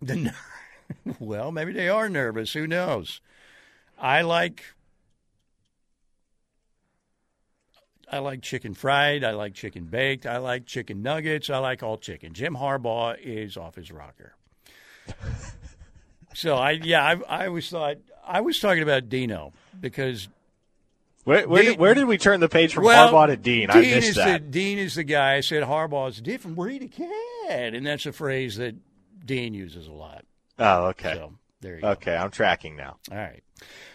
[0.00, 0.36] The ner-
[1.18, 2.52] well, maybe they are nervous.
[2.52, 3.20] Who knows?
[4.04, 4.62] I like
[8.12, 9.24] I like chicken fried.
[9.24, 10.26] I like chicken baked.
[10.26, 11.48] I like chicken nuggets.
[11.48, 12.34] I like all chicken.
[12.34, 14.34] Jim Harbaugh is off his rocker.
[16.34, 17.96] so I yeah I I always thought
[18.26, 20.28] I was talking about Dino because
[21.24, 23.70] Where, where, Dean- did, where did we turn the page from well, Harbaugh to Dean?
[23.70, 24.42] I missed is that.
[24.42, 25.36] The, Dean is the guy.
[25.36, 28.74] I said Harbaugh is a different breed of cat, and that's a phrase that
[29.24, 30.26] Dean uses a lot.
[30.58, 31.14] oh, okay.
[31.14, 31.32] So
[31.64, 31.88] there you go.
[31.88, 32.96] Okay, I'm tracking now.
[33.10, 33.42] All right.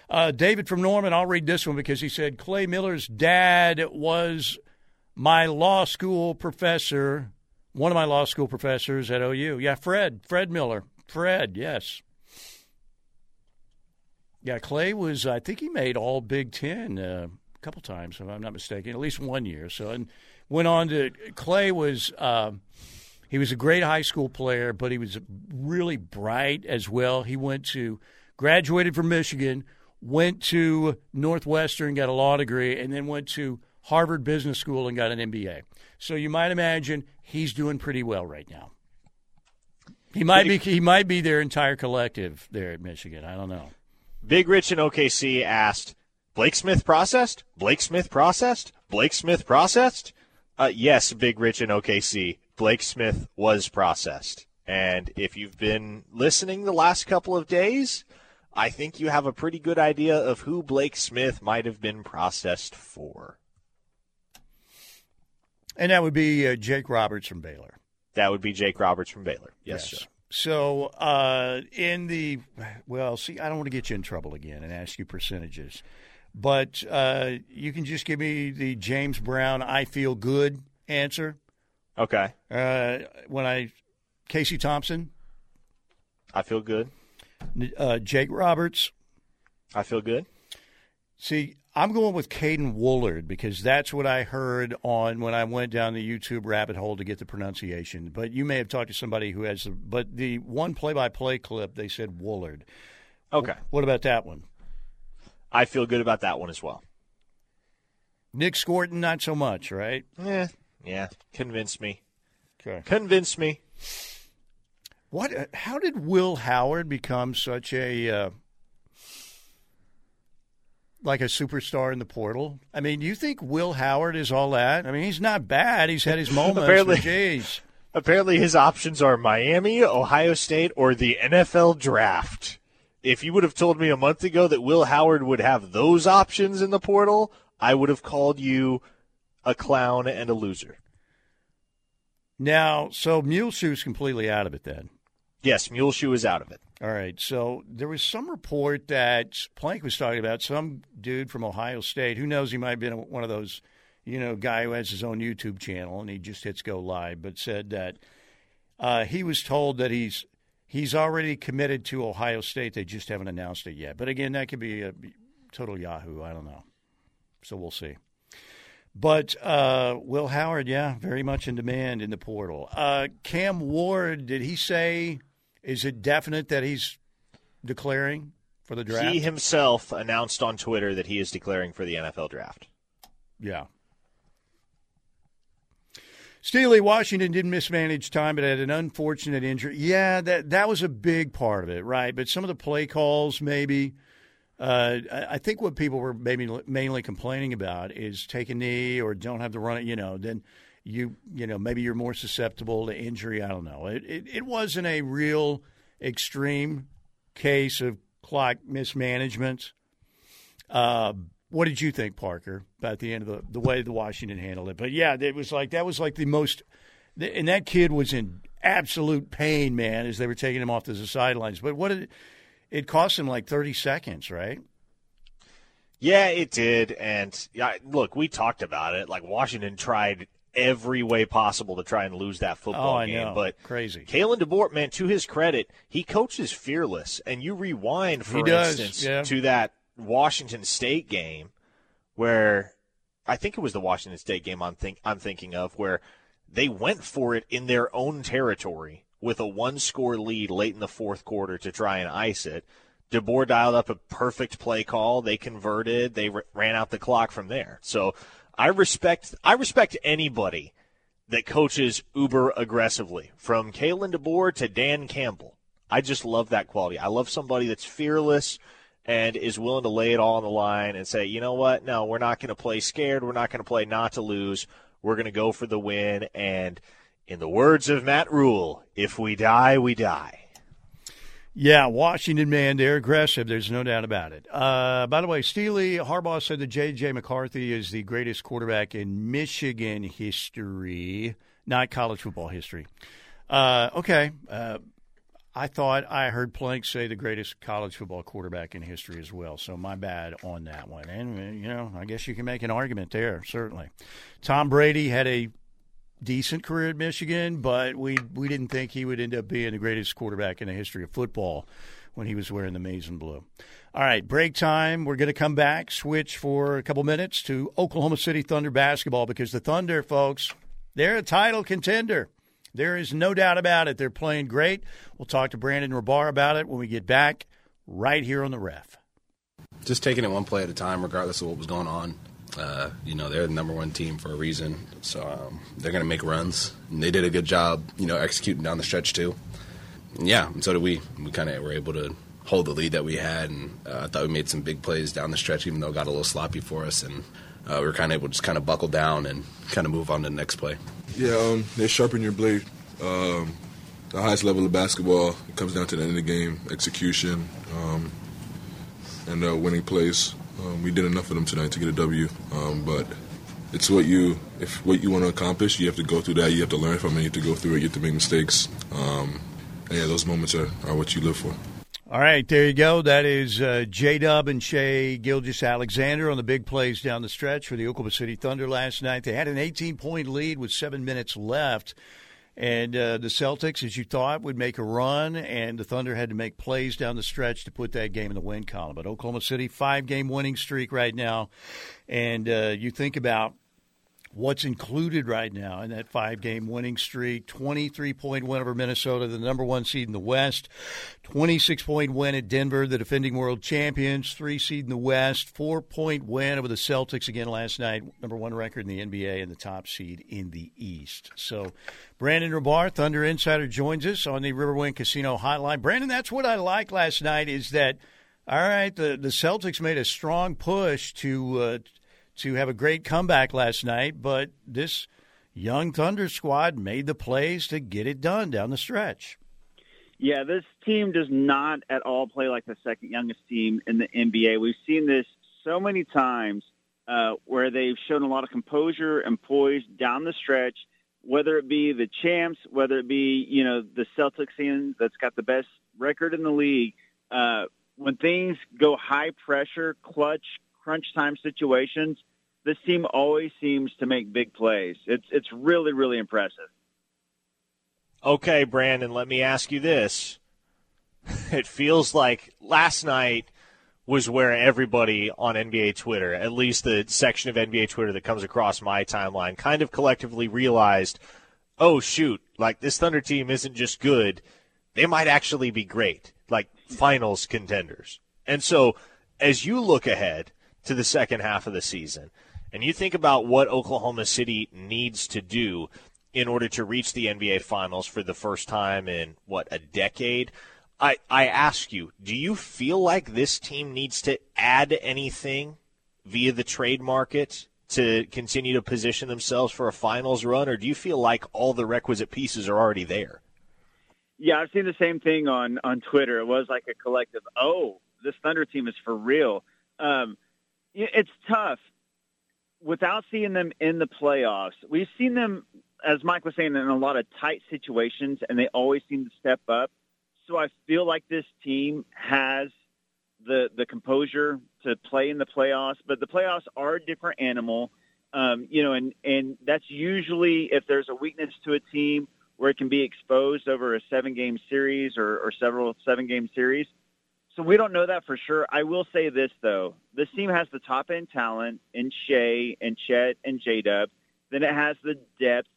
[0.10, 4.58] Uh, David from Norman, I'll read this one because he said Clay Miller's dad was
[5.16, 7.32] my law school professor,
[7.74, 9.60] one of my law school professors at OU.
[9.60, 10.84] Yeah, Fred, Fred Miller.
[11.08, 12.02] Fred, yes.
[14.42, 18.28] Yeah, Clay was, I think he made all Big Ten uh, a couple times, if
[18.28, 19.70] I'm not mistaken, at least one year.
[19.70, 20.08] So, and
[20.48, 22.52] went on to, Clay was, uh,
[23.30, 25.20] he was a great high school player, but he was
[25.54, 27.24] really bright as well.
[27.24, 28.00] He went to,
[28.38, 29.64] graduated from Michigan,
[30.02, 34.98] went to Northwestern, got a law degree, and then went to Harvard Business School and
[34.98, 35.62] got an MBA.
[36.00, 38.72] So you might imagine he's doing pretty well right now.
[40.14, 43.24] He might be he might be their entire collective there at Michigan.
[43.24, 43.70] I don't know.
[44.26, 45.96] Big Rich in OKC asked,
[46.34, 47.44] Blake Smith processed?
[47.58, 48.72] Blake Smith processed?
[48.90, 50.14] Blake Smith processed?
[50.58, 52.38] Uh, yes, Big Rich in OKC.
[52.60, 54.45] Blake Smith was processed.
[54.68, 58.03] And if you've been listening the last couple of days,
[58.53, 62.03] I think you have a pretty good idea of who Blake Smith might have been
[62.03, 63.39] processed for.
[65.78, 67.80] And that would be uh, Jake Roberts from Baylor.
[68.16, 69.53] That would be Jake Roberts from Baylor.
[69.64, 70.05] Yes, sir.
[70.30, 72.39] So uh, in the
[72.86, 75.82] well, see, I don't want to get you in trouble again and ask you percentages,
[76.36, 81.38] but uh, you can just give me the James Brown "I feel good" answer.
[82.00, 82.34] Okay.
[82.50, 83.72] Uh, when I
[84.30, 85.10] Casey Thompson,
[86.34, 86.89] I feel good.
[87.78, 88.91] uh, Jake Roberts.
[89.76, 90.26] I feel good.
[91.18, 95.72] See, I'm going with Caiden Woullard because that's what I heard on when I went
[95.72, 98.10] down the YouTube rabbit hole to get the pronunciation.
[98.14, 99.72] But you may have talked to somebody who has the.
[99.72, 102.64] But the one play-by-play clip, they said Woullard.
[103.34, 103.56] Okay.
[103.70, 104.45] What about that one?
[105.52, 106.84] I feel good about that one as well.
[108.34, 110.06] Nic Scourton, not so much, right?
[110.24, 110.47] Yeah,
[110.84, 111.08] yeah.
[111.34, 112.02] Convince me.
[112.62, 112.82] Okay.
[112.86, 113.62] Convince me.
[115.10, 115.36] What?
[115.36, 118.30] uh, How did Will Howard become such a uh,
[121.04, 122.60] like a superstar in the portal?
[122.74, 124.86] I mean, do you think Will Howard is all that?
[124.86, 125.90] I mean, he's not bad.
[125.90, 126.62] He's had his moments.
[126.62, 127.62] Apparently- Jeez.
[127.92, 132.60] Apparently, his options are Miami, Ohio State, or the NFL draft.
[133.02, 136.06] If you would have told me a month ago that Will Howard would have those
[136.06, 138.84] options in the portal, I would have called you
[139.44, 140.80] a clown and a loser.
[142.38, 144.90] Now, so Muleshoe's completely out of it then.
[145.42, 146.62] Yes, Muleshoe is out of it.
[146.82, 147.20] All right.
[147.20, 152.18] So there was some report that Plank was talking about some dude from Ohio State.
[152.18, 152.52] Who knows?
[152.52, 153.62] He might have been one of those,
[154.06, 157.22] you know, guy who has his own YouTube channel and he just hits go live.
[157.22, 157.98] But said that
[158.80, 160.26] uh, he was told that he's
[160.66, 162.74] he's already committed to Ohio State.
[162.74, 163.98] They just haven't announced it yet.
[163.98, 164.94] But again, that could be a
[165.52, 166.22] total Yahoo.
[166.22, 166.64] I don't know.
[167.44, 167.98] So we'll see.
[168.96, 172.70] But uh, Will Howard, yeah, very much in demand in the portal.
[172.72, 175.20] Uh, Cam Ward, did he say?
[175.64, 176.98] Is it definite that he's
[177.64, 178.34] declaring
[178.64, 179.14] for the draft?
[179.14, 182.68] He himself announced on Twitter that he is declaring for the NFL draft.
[183.40, 183.66] yeah.
[186.42, 189.76] Steely Washington didn't mismanage time, but had an unfortunate injury.
[189.78, 192.16] Yeah, that that was a big part of it, right?
[192.16, 193.94] But some of the play calls, maybe.
[194.60, 194.99] Uh,
[195.30, 199.39] I think what people were maybe mainly complaining about is take a knee or don't
[199.39, 199.86] have to run it.
[199.86, 200.43] You know, then
[200.84, 203.41] you you know maybe you're more susceptible to injury.
[203.41, 203.88] I don't know.
[203.88, 205.64] It it, it wasn't a real
[206.01, 206.88] extreme
[207.36, 209.72] case of clock mismanagement.
[210.70, 211.14] Uh,
[211.49, 214.68] what did you think, Parker, about the end of the the way the Washington handled
[214.68, 214.76] it?
[214.76, 216.64] But yeah, it was like that was like the most,
[217.18, 220.93] and that kid was in absolute pain, man, as they were taking him off to
[220.93, 221.62] the sidelines.
[221.62, 222.10] But what did
[222.72, 224.60] it, cost him like thirty seconds, right?
[226.00, 226.94] Yeah, it did.
[226.94, 229.10] And yeah, look, we talked about it.
[229.10, 233.16] Like Washington tried every way possible to try and lose that football Oh, game.
[233.16, 233.34] know.
[233.36, 234.06] But Crazy.
[234.06, 237.20] Kalen DeBoer, man, to his credit, he coaches fearless.
[237.26, 239.22] And you rewind, for does, instance, yeah.
[239.24, 241.50] to that Washington State game
[242.16, 242.74] where
[243.28, 246.02] I think it was the Washington State game I'm think I'm thinking of where
[246.52, 250.80] they went for it in their own territory with a one score lead late in
[250.80, 252.66] the fourth quarter to try and ice it.
[253.12, 255.22] DeBoer dialed up a perfect play call.
[255.22, 256.14] They converted.
[256.14, 257.80] They r- ran out the clock from there.
[257.82, 258.14] So
[258.58, 260.74] I respect I respect anybody
[261.30, 265.56] that coaches uber aggressively, from Kalen DeBoer to Dan Campbell.
[265.90, 266.98] I just love that quality.
[266.98, 268.60] I love somebody that's fearless
[269.06, 271.84] and is willing to lay it all on the line and say, you know what?
[271.84, 273.24] No, we're not going to play scared.
[273.24, 274.68] We're not going to play not to lose.
[275.02, 276.28] We're going to go for the win.
[276.36, 276.80] And
[277.30, 280.48] in the words of Matt Rhule, if we die, we die.
[281.54, 283.48] Yeah, Washington, man, they're aggressive.
[283.48, 284.48] There's no doubt about it.
[284.52, 287.12] Uh, by the way, Steely Harbaugh said that J.J.
[287.12, 291.36] McCarthy is the greatest quarterback in Michigan history,
[291.68, 292.88] not college football history.
[293.48, 294.32] Uh, okay.
[294.50, 294.80] Uh,
[295.54, 299.58] I thought I heard Plank say the greatest college football quarterback in history as well.
[299.58, 301.10] So my bad on that one.
[301.10, 303.90] And, you know, I guess you can make an argument there, certainly.
[304.42, 305.50] Tom Brady had a
[306.24, 309.78] decent career at Michigan, but we we didn't think he would end up being the
[309.78, 311.66] greatest quarterback in the history of football
[312.14, 313.44] when he was wearing the maize and blue.
[313.94, 315.06] All right, break time.
[315.06, 319.26] We're going to come back, switch for a couple minutes to Oklahoma City Thunder basketball
[319.26, 320.54] because the Thunder, folks,
[320.96, 322.30] they're a title contender.
[322.74, 323.98] There is no doubt about it.
[323.98, 324.84] They're playing great.
[325.18, 327.48] We'll talk to Brandon Rahbar about it when we get back
[327.88, 328.98] right here on the ref.
[329.86, 332.14] just taking it one play at a time, regardless of what was going on.
[332.58, 336.04] Uh, you know, they're the number one team for a reason, so um, they're going
[336.04, 336.74] to make runs.
[336.89, 339.36] And they did a good job, you know, executing down the stretch too.
[340.18, 341.02] And yeah, and so did we.
[341.20, 344.08] We kind of were able to hold the lead that we had, and uh, I
[344.08, 346.24] thought we made some big plays down the stretch, even though it got a little
[346.24, 347.24] sloppy for us, and
[347.68, 349.93] uh, we were kind of able to just kind of buckle down and kind of
[349.93, 350.76] move on to the next play.
[351.16, 352.64] Yeah, um, they sharpen your blade.
[353.02, 353.54] Um,
[354.10, 357.47] the highest level of basketball it comes down to the end of the game, execution,
[357.76, 358.12] um,
[359.28, 360.34] and uh, winning plays.
[360.66, 363.07] Um, we did enough of them tonight to get a W, um, but
[363.72, 366.51] it's what you if what you want to accomplish, you have to go through that.
[366.51, 367.20] You have to learn from it.
[367.20, 367.78] You have to go through it.
[367.78, 368.68] You have to make mistakes.
[368.91, 369.39] Um,
[369.89, 371.53] and yeah, those moments are, are what you live for.
[372.12, 373.03] All right, there you go.
[373.03, 377.68] That is uh, J Dub and Shai Gilgeous-Alexander on the big plays down the stretch
[377.68, 379.24] for the Oklahoma City Thunder last night.
[379.24, 381.93] They had an 18 point lead with seven minutes left.
[382.60, 386.28] And uh, the Celtics, as you thought, would make a run, and the Thunder had
[386.28, 388.95] to make plays down the stretch to put that game in the win column.
[388.95, 391.49] But Oklahoma City, five game winning streak right now.
[392.10, 393.53] And uh, you think about
[394.32, 399.28] what's included right now in that five game winning streak 23 point win over Minnesota,
[399.28, 400.70] the number one seed in the West,
[401.24, 405.82] 26 point win at Denver, the defending world champions, three seed in the West, four
[405.82, 409.52] point win over the Celtics again last night, number one record in the NBA, and
[409.52, 411.32] the top seed in the East.
[411.36, 411.72] So,
[412.18, 415.82] Brandon Rahbar, Thunder Insider, joins us on the Riverwind Casino Hotline.
[415.82, 417.98] Brandon, that's what I like last night is that.
[418.48, 421.78] All right, the, the Celtics made a strong push to uh,
[422.40, 425.08] to have a great comeback last night, but this
[425.54, 429.38] young Thunder squad made the plays to get it done down the stretch.
[430.18, 434.08] Yeah, this team does not at all play like the second youngest team in the
[434.08, 434.60] NBA.
[434.60, 435.26] We've seen this
[435.64, 436.64] so many times
[437.08, 440.78] uh, where they've shown a lot of composure and poise down the stretch,
[441.22, 445.36] whether it be the champs, whether it be, you know, the Celtics team that's got
[445.36, 445.68] the best
[445.98, 446.94] record in the league.
[447.32, 447.66] Uh,
[447.96, 450.46] when things go high pressure, clutch,
[450.84, 452.18] crunch time situations,
[452.66, 454.95] this team always seems to make big plays.
[455.05, 456.70] It's it's really really impressive.
[458.24, 460.39] Okay, Brandon, let me ask you this.
[461.51, 463.49] It feels like last night
[464.05, 468.43] was where everybody on NBA Twitter, at least the section of NBA Twitter that comes
[468.43, 471.20] across my timeline, kind of collectively realized,
[471.78, 474.41] oh shoot, like this Thunder team isn't just good,
[474.95, 478.20] they might actually be great, like finals contenders.
[478.47, 478.95] And so
[479.39, 480.51] as you look ahead
[480.86, 482.32] to the second half of the season,
[482.72, 485.90] and you think about what Oklahoma City needs to do
[486.34, 490.52] in order to reach the NBA Finals for the first time in what a decade,
[491.00, 495.78] I I ask you, do you feel like this team needs to add anything
[496.26, 500.88] via the trade market to continue to position themselves for a finals run, or do
[500.88, 503.42] you feel like all the requisite pieces are already there?
[504.38, 506.40] Yeah, I've seen the same thing on on Twitter.
[506.40, 509.64] It was like a collective, oh, this Thunder team is for real.
[510.00, 510.38] Um,
[510.94, 511.80] it's tough
[512.82, 515.66] without seeing them in the playoffs, we've seen them,
[516.08, 519.32] as Mike was saying, in a lot of tight situations, and they always seem to
[519.40, 519.92] step up.
[520.48, 522.70] So I feel like this team has
[523.46, 527.92] the the composure to play in the playoffs, but the playoffs are a different animal.
[528.34, 532.28] Um, you know, and and that's usually if there's a weakness to a team
[532.58, 536.50] where it can be exposed over a seven game series or, or several seven game
[536.54, 536.88] series.
[537.56, 538.66] So we don't know that for sure.
[538.70, 542.97] I will say this though: this team has the top end talent in Shai and
[542.97, 544.10] Chet and J Dub.
[544.52, 545.68] Then it has the depth,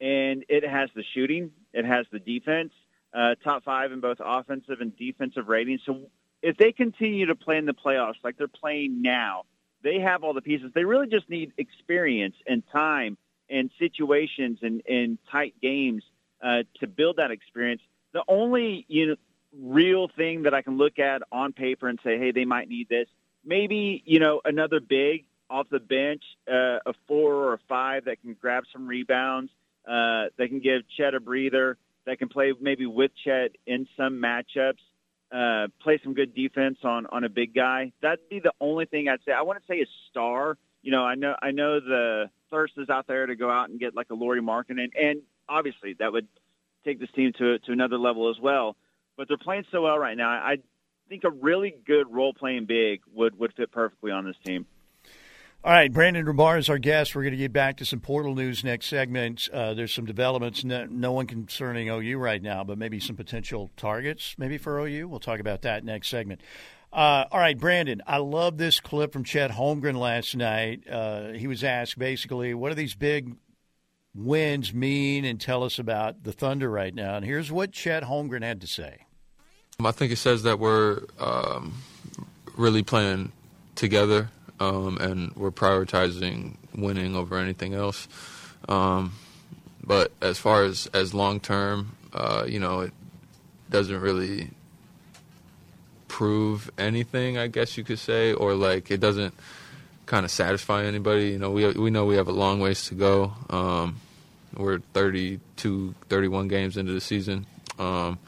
[0.00, 1.50] and it has the shooting.
[1.72, 2.72] It has the defense.
[3.12, 5.80] Uh, top five in both offensive and defensive ratings.
[5.86, 6.10] So
[6.42, 9.44] if they continue to play in the playoffs like they're playing now,
[9.82, 10.70] they have all the pieces.
[10.74, 13.16] They really just need experience and time
[13.48, 16.04] and situations and, and tight games
[16.42, 17.82] uh, to build that experience.
[18.12, 19.16] The only you know
[19.56, 22.88] real thing that I can look at on paper and say, hey, they might need
[22.88, 23.08] this.
[23.44, 28.20] Maybe, you know, another big off the bench, uh, a four or a five that
[28.20, 29.50] can grab some rebounds,
[29.86, 34.20] uh, that can give Chet a breather, that can play maybe with Chet in some
[34.20, 34.82] matchups,
[35.32, 37.92] uh, play some good defense on, on a big guy.
[38.02, 39.32] That'd be the only thing I'd say.
[39.32, 40.58] I want to say a star.
[40.82, 43.80] You know, I know, I know the thirst is out there to go out and
[43.80, 46.28] get like a Lauri Markkanen, and obviously that would
[46.84, 48.76] take this team to, to another level as well
[49.18, 50.30] but they're playing so well right now.
[50.30, 50.56] I
[51.08, 54.64] think a really good role playing big would, would fit perfectly on this team.
[55.64, 57.16] All right, Brandon Rahbar is our guest.
[57.16, 59.48] We're going to get back to some portal news next segment.
[59.52, 63.72] Uh, there's some developments, no, no, one concerning OU right now, but maybe some potential
[63.76, 65.08] targets maybe for OU.
[65.08, 66.40] We'll talk about that next segment.
[66.92, 70.88] Uh, all right, Brandon, I love this clip from Chet Holmgren last night.
[70.88, 73.34] Uh, he was asked basically, what do these big
[74.14, 77.16] wins mean, and tell us about the Thunder right now.
[77.16, 79.06] And here's what Chet Holmgren had to say.
[79.86, 81.72] I think it says that we're um,
[82.56, 83.30] really playing
[83.76, 88.08] together um, and we're prioritizing winning over anything else.
[88.68, 89.12] Um,
[89.84, 92.92] but as far as, as long term, uh, you know, it
[93.70, 94.50] doesn't really
[96.08, 99.32] prove anything, I guess you could say, or like it doesn't
[100.06, 101.28] kind of satisfy anybody.
[101.28, 103.32] You know, we we know we have a long ways to go.
[103.48, 104.00] Um,
[104.56, 107.46] we're 32, 31 games into the season.
[107.78, 108.18] Um,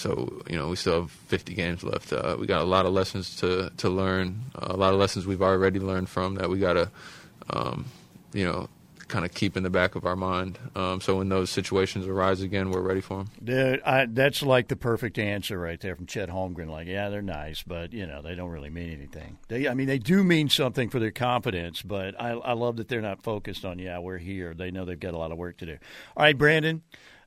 [0.00, 2.12] so you know we still have 50 games left.
[2.12, 4.42] Uh, we got a lot of lessons to to learn.
[4.54, 6.90] A lot of lessons we've already learned from that we got to,
[7.50, 7.84] um,
[8.32, 8.68] you know,
[9.10, 10.58] kind of keep in the back of our mind.
[10.74, 13.30] Um, so when those situations arise again, we're ready for them.
[13.42, 16.70] Dude, I, that's like the perfect answer right there from Chet Holmgren.
[16.70, 19.38] Like, yeah, they're nice, but you know they don't really mean anything.
[19.48, 22.88] They, I mean, they do mean something for their confidence, but I, I love that
[22.88, 24.54] they're not focused on yeah, we're here.
[24.54, 25.76] They know they've got a lot of work to do.
[26.16, 26.82] All right, Brandon.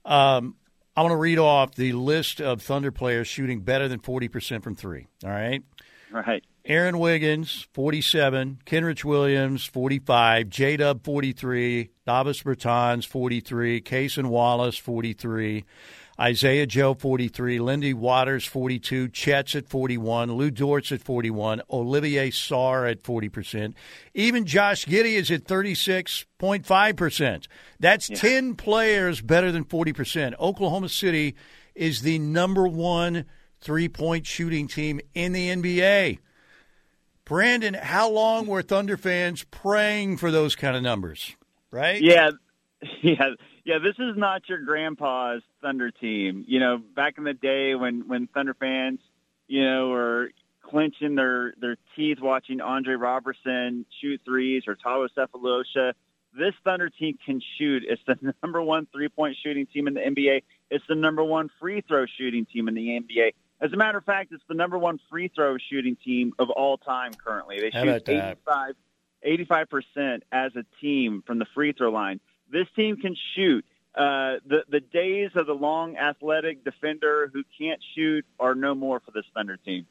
[0.06, 0.56] Um,
[0.96, 4.64] I want to read off the list of Thunder players shooting better than forty percent
[4.64, 5.08] from three.
[5.24, 5.64] All right.
[6.12, 6.44] Right.
[6.66, 8.60] Aaron Wiggins, 47.
[8.66, 10.48] Kenrich Williams, 45.
[10.48, 11.90] J Dub, 43.
[12.06, 13.82] Davis Bertans, 43.
[13.82, 15.66] Cason Wallace, 43.
[16.20, 17.60] Isaiah Joe, 43.
[17.60, 19.10] Lindy Waters, 42.
[19.10, 20.34] Chet's at 41.
[20.34, 21.62] Lu Dort's at 41.
[21.72, 23.74] Olivier Sarr at 40%.
[24.14, 27.48] Even Josh Giddey is at 36.5%.
[27.80, 28.16] That's yeah.
[28.16, 30.36] 10 players better than 40%.
[30.40, 31.36] Oklahoma City
[31.76, 33.26] is the number one
[33.60, 36.20] three point shooting team in the NBA.
[37.26, 41.36] Brandon, how long were Thunder fans praying for those kind of numbers?
[41.72, 42.02] Right?
[42.02, 42.32] Yeah,
[43.02, 43.30] yeah,
[43.66, 43.80] yeah.
[43.80, 46.46] This is not your grandpa's Thunder team.
[46.48, 49.00] You know, back in the day when when Thunder fans,
[49.48, 50.30] you know, were
[50.62, 55.94] clenching their their teeth watching Andre Roberson shoot threes or Thabo Sefolosha.
[56.38, 57.84] This Thunder team can shoot.
[57.88, 60.44] It's the number one three point shooting team in the NBA.
[60.72, 63.34] It's the number one free throw shooting team in the NBA.
[63.62, 66.78] As a matter of fact, it's the number one free throw shooting team of all
[66.78, 67.62] time currently.
[67.62, 68.76] They How shoot 85,
[69.26, 72.20] 85% as a team from the free throw line.
[72.54, 73.66] This team can shoot.
[73.96, 79.00] Uh, the the days of the long athletic defender who can't shoot are no more
[79.00, 79.86] for this Thunder team.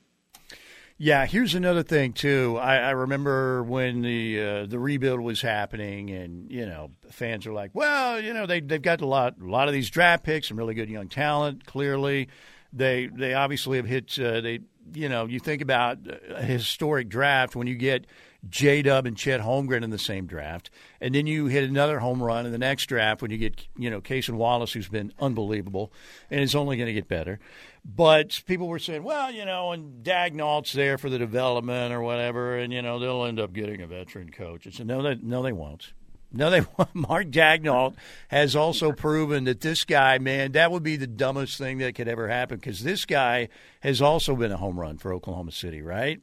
[0.98, 2.58] Yeah, here's another thing too.
[2.60, 7.52] I, I remember when the uh, the rebuild was happening, and you know, fans are
[7.52, 10.48] like, "Well, you know, they they've got a lot a lot of these draft picks,
[10.48, 11.66] some really good young talent.
[11.66, 12.28] Clearly,
[12.72, 14.16] they they obviously have hit.
[14.18, 14.60] Uh, they
[14.94, 15.98] you know you think about
[16.28, 18.06] a historic draft when you get
[18.48, 20.70] J Dub and Chet Holmgren in the same draft,
[21.00, 23.88] and then you hit another home run in the next draft when you get you
[23.88, 25.92] know Cason Wallace, who's been unbelievable
[26.30, 27.38] and is only going to get better.
[27.84, 32.56] But people were saying, well, you know, and Daigneault's there for the development or whatever,
[32.56, 34.66] and you know they'll end up getting a veteran coach.
[34.72, 35.92] Said, no, they no they won't.
[36.32, 36.62] No, they
[36.94, 37.94] Mark Daigneault
[38.28, 42.08] has also proven that this guy, man, that would be the dumbest thing that could
[42.08, 43.48] ever happen because this guy
[43.80, 46.20] has also been a home run for Oklahoma City, right?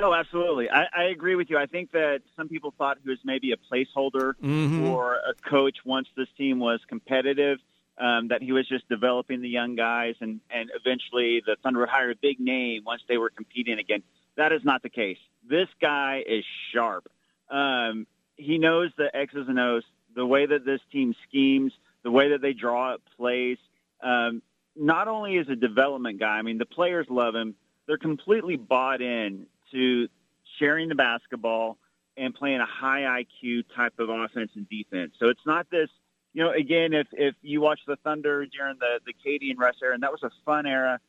[0.00, 0.70] Oh, absolutely.
[0.70, 1.58] I, I agree with you.
[1.58, 4.86] I think that some people thought he was maybe a placeholder mm-hmm.
[4.86, 7.58] or a coach once this team was competitive.
[8.00, 11.88] Um, that he was just developing the young guys, and and eventually the Thunder would
[11.88, 14.04] hire a big name once they were competing again.
[14.36, 15.18] That is not the case.
[15.48, 17.10] This guy is sharp.
[17.50, 19.82] Um, he knows the X's and O's,
[20.14, 21.72] the way that this team schemes,
[22.04, 23.58] the way that they draw up plays.
[24.00, 24.42] Um,
[24.76, 27.56] not only is a development guy, I mean, the players love him.
[27.88, 30.08] They're completely bought in to
[30.58, 31.78] sharing the basketball
[32.16, 35.12] and playing a high IQ type of offense and defense.
[35.18, 35.88] So it's not this,
[36.32, 39.76] you know, again, if, if you watch the Thunder during the, the KD and Russ
[39.82, 41.00] era, and that was a fun era,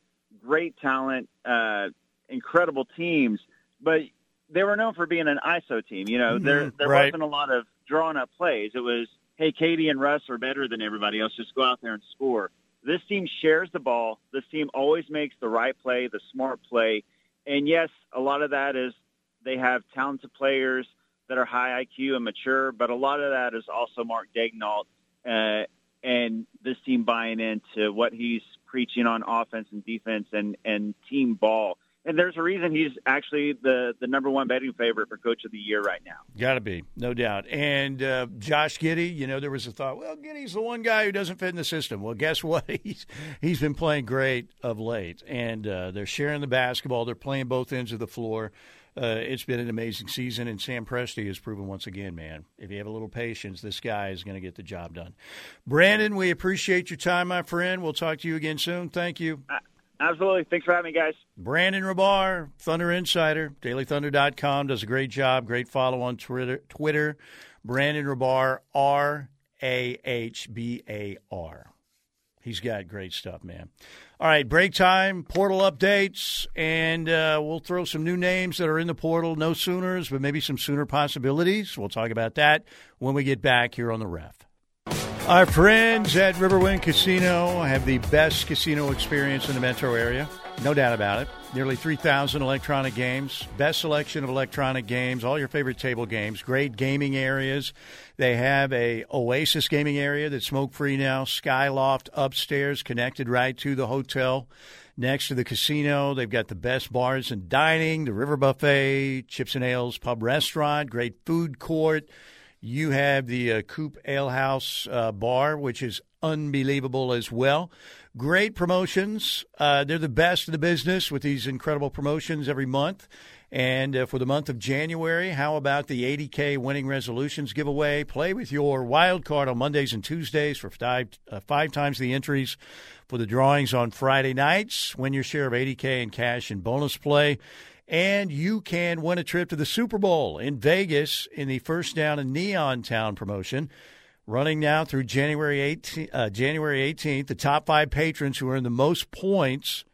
[0.44, 1.88] great talent, uh,
[2.28, 3.40] incredible teams,
[3.80, 4.02] but
[4.48, 6.08] they were known for being an ISO team.
[6.08, 6.76] You know, there mm-hmm.
[6.78, 7.06] there right.
[7.06, 8.72] wasn't a lot of drawn up plays.
[8.74, 11.34] It was, hey, KD and Russ are better than everybody else.
[11.36, 12.50] Just go out there and score.
[12.82, 14.18] This team shares the ball.
[14.32, 17.04] This team always makes the right play, the smart play.
[17.50, 18.92] And yes, a lot of that is
[19.44, 20.86] they have talented players
[21.28, 24.84] that are high IQ and mature, but a lot of that is also Mark Daigneault
[25.28, 25.66] uh,
[26.04, 31.34] and this team buying into what he's preaching on offense and defense and, and team
[31.34, 31.76] ball
[32.10, 35.52] and there's a reason he's actually the the number one betting favorite for Coach of
[35.52, 36.16] the Year right now.
[36.38, 37.46] Got to be, no doubt.
[37.48, 41.04] And uh, Josh Giddey, you know, there was a thought, well, Giddey's the one guy
[41.04, 42.02] who doesn't fit in the system.
[42.02, 42.64] Well, guess what?
[42.82, 43.06] He's
[43.40, 47.04] he's been playing great of late, and uh, they're sharing the basketball.
[47.04, 48.52] They're playing both ends of the floor.
[49.00, 52.72] Uh, it's been an amazing season, and Sam Presti has proven once again, man, if
[52.72, 55.14] you have a little patience, this guy is going to get the job done.
[55.64, 57.82] Brandon, we appreciate your time, my friend.
[57.82, 58.88] We'll talk to you again soon.
[58.88, 59.44] Thank you.
[60.00, 60.44] Absolutely.
[60.44, 61.12] Thanks for having me, guys.
[61.36, 65.46] Brandon Rahbar, Thunder Insider, dailythunder.com, does a great job.
[65.46, 66.62] Great follow on Twitter.
[66.70, 67.18] Twitter.
[67.62, 69.28] Brandon Rahbar, R
[69.62, 71.66] A H B A R.
[72.42, 73.68] He's got great stuff, man.
[74.18, 78.78] All right, break time, portal updates, and uh, we'll throw some new names that are
[78.78, 79.36] in the portal.
[79.36, 81.76] No Sooners, but maybe some Sooner possibilities.
[81.76, 82.64] We'll talk about that
[82.98, 84.46] when we get back here on the ref.
[85.30, 90.28] Our friends at Riverwind Casino have the best casino experience in the metro area.
[90.64, 91.28] No doubt about it.
[91.54, 96.76] Nearly 3,000 electronic games, best selection of electronic games, all your favorite table games, great
[96.76, 97.72] gaming areas.
[98.16, 103.76] They have a Oasis gaming area that's smoke free now, Skyloft upstairs connected right to
[103.76, 104.48] the hotel
[104.96, 106.12] next to the casino.
[106.12, 110.90] They've got the best bars and dining, the River Buffet, Chips and Ales Pub Restaurant,
[110.90, 112.08] great food court
[112.62, 117.70] You have the uh, Coop Ale House uh, bar, which is unbelievable as well.
[118.18, 119.46] Great promotions.
[119.58, 123.08] Uh, they're the best in the business with these incredible promotions every month.
[123.50, 128.04] And uh, for the month of January, how about the 80K winning resolutions giveaway?
[128.04, 132.12] Play with your wild card on Mondays and Tuesdays for five, uh, five times the
[132.12, 132.58] entries
[133.08, 134.96] for the drawings on Friday nights.
[134.96, 137.38] Win your share of 80K in cash and bonus play.
[137.90, 141.96] And you can win a trip to the Super Bowl in Vegas in the First
[141.96, 143.68] Down and Neon Town promotion.
[144.28, 148.70] Running now through January 18th, uh, January 18th, the top five patrons who earn the
[148.70, 149.84] most points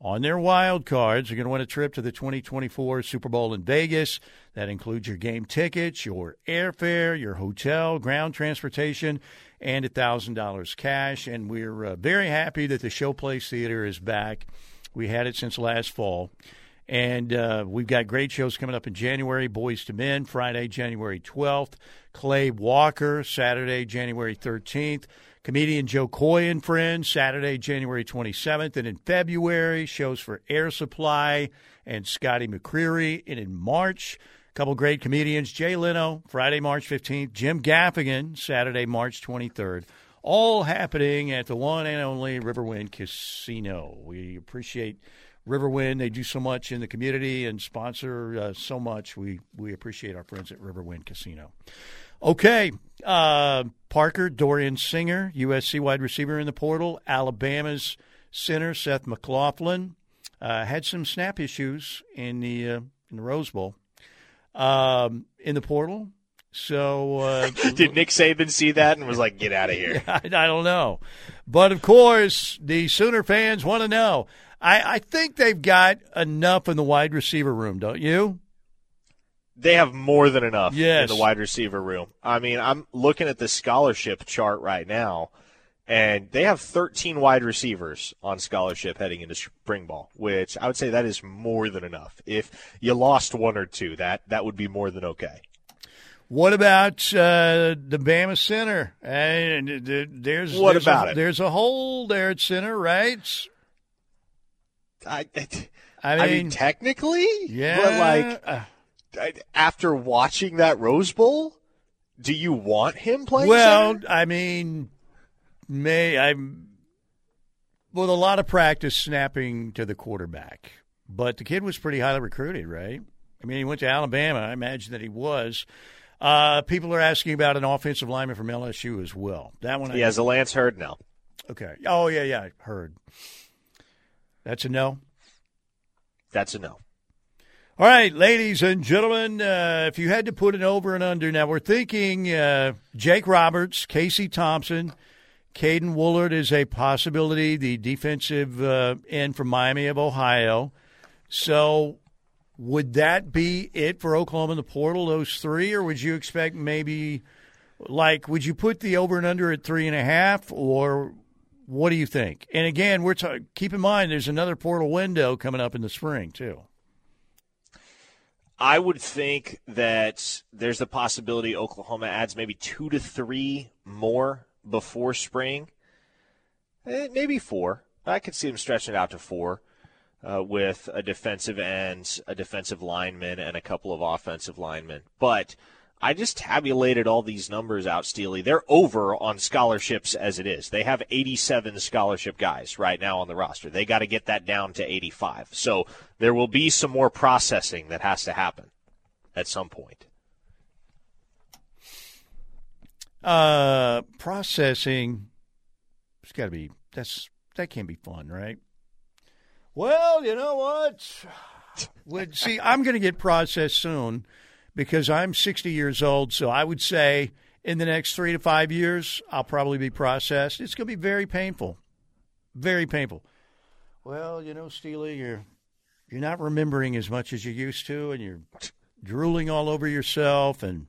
[0.00, 3.52] on their wild cards are going to win a trip to the 2024 Super Bowl
[3.52, 4.18] in Vegas.
[4.54, 9.20] That includes your game tickets, your airfare, your hotel, ground transportation,
[9.60, 11.26] and $1,000 cash.
[11.26, 14.46] And we're uh, very happy that the Showplace Theater is back.
[14.94, 16.30] We had it since last fall.
[16.88, 21.20] And uh, we've got great shows coming up in January Boyz II Men, Friday, January
[21.20, 21.74] 12th.
[22.12, 25.04] Clay Walker, Saturday, January 13th.
[25.44, 28.76] Comedian Jo Koy and Friends, Saturday, January 27th.
[28.76, 31.50] And in February, shows for Air Supply
[31.84, 33.22] and Scotty McCreery.
[33.26, 34.18] And in March,
[34.50, 37.32] a couple great comedians Jay Leno, Friday, March 15th.
[37.32, 39.84] Jim Gaffigan, Saturday, March 23rd.
[40.22, 43.98] All happening at the one and only Riverwind Casino.
[44.04, 45.00] We appreciate
[45.48, 45.98] Riverwind.
[45.98, 49.16] They do so much in the community and sponsor uh, so much.
[49.16, 51.52] We we appreciate our friends at Riverwind Casino.
[52.22, 52.70] Okay,
[53.04, 57.00] uh, Parker Dorian Singer, USC wide receiver in the portal.
[57.06, 57.96] Alabama's
[58.30, 59.96] center Seth McLaughlin
[60.40, 62.80] uh, had some snap issues in the uh,
[63.10, 63.74] in the Rose Bowl
[64.54, 66.08] um, in the portal.
[66.52, 70.02] So uh, did Nick Saban see that and was like, "Get out of here"?
[70.06, 71.00] I, I don't know,
[71.46, 74.26] but of course the Sooner fans want to know.
[74.62, 78.38] I, I think they've got enough in the wide receiver room, don't you?
[79.56, 81.10] They have more than enough yes.
[81.10, 82.06] in the wide receiver room.
[82.22, 85.30] I mean, I'm looking at the scholarship chart right now,
[85.86, 90.76] and they have 13 wide receivers on scholarship heading into spring ball, which I would
[90.76, 92.22] say that is more than enough.
[92.24, 92.50] If
[92.80, 95.42] you lost one or two, that that would be more than okay.
[96.28, 98.94] What about uh, the Bama center?
[99.02, 101.14] And there's what there's about a, it?
[101.14, 103.20] There's a hole there at center, right?
[105.06, 105.26] I,
[106.02, 108.40] I mean, I mean technically, yeah.
[108.42, 108.52] But
[109.16, 111.54] like, after watching that Rose Bowl,
[112.20, 113.48] do you want him playing?
[113.48, 114.06] Well, center?
[114.08, 114.90] I mean,
[115.68, 116.68] may I'm
[117.92, 120.72] with a lot of practice snapping to the quarterback,
[121.08, 123.00] but the kid was pretty highly recruited, right?
[123.42, 124.38] I mean, he went to Alabama.
[124.40, 125.66] I imagine that he was.
[126.20, 129.52] Uh, people are asking about an offensive lineman from LSU as well.
[129.60, 130.98] That one, he I has a Lance Heard now.
[131.50, 131.74] Okay.
[131.84, 132.94] Oh yeah, yeah, heard.
[134.44, 134.98] That's a no.
[136.32, 136.78] That's a no.
[137.78, 141.32] All right, ladies and gentlemen, uh, if you had to put an over and under,
[141.32, 144.92] now we're thinking uh, Jake Roberts, Casey Thompson,
[145.54, 150.72] Caiden Woullard is a possibility, the defensive uh, end from Miami of Ohio.
[151.28, 151.98] So
[152.58, 156.54] would that be it for Oklahoma in the portal, those three, or would you expect
[156.54, 157.22] maybe,
[157.80, 161.14] like, would you put the over and under at three and a half, or
[161.72, 162.46] what do you think?
[162.52, 163.14] And again, we're
[163.54, 166.62] keep in mind there's another portal window coming up in the spring too.
[168.58, 175.14] I would think that there's a possibility Oklahoma adds maybe two to three more before
[175.14, 175.68] spring.
[176.86, 177.84] Eh, maybe four.
[178.04, 179.62] I could see them stretching it out to four
[180.22, 185.02] uh, with a defensive end, a defensive lineman, and a couple of offensive linemen.
[185.18, 185.56] But
[186.04, 188.42] I just tabulated all these numbers out, Steely.
[188.42, 190.70] They're over on scholarships as it is.
[190.70, 193.70] They have 87 scholarship guys right now on the roster.
[193.70, 195.50] They got to get that down to 85.
[195.52, 195.86] So
[196.18, 198.72] there will be some more processing that has to happen
[199.36, 200.06] at some point.
[203.22, 205.28] Uh, processing.
[206.24, 206.72] It's got to be.
[206.92, 208.58] That's that can't be fun, right?
[209.76, 211.26] Well, you know what?
[212.06, 214.26] Would see, I'm going to get processed soon
[214.74, 216.32] because I'm 60 years old.
[216.32, 217.32] So I would say
[217.64, 220.60] in the next three to five years, I'll probably be processed.
[220.60, 221.78] It's going to be very painful,
[222.54, 223.22] very painful.
[224.04, 225.44] Well, you know, Steely, you're
[226.10, 228.40] you're not remembering as much as you used to, and you're
[229.02, 230.86] drooling all over yourself, and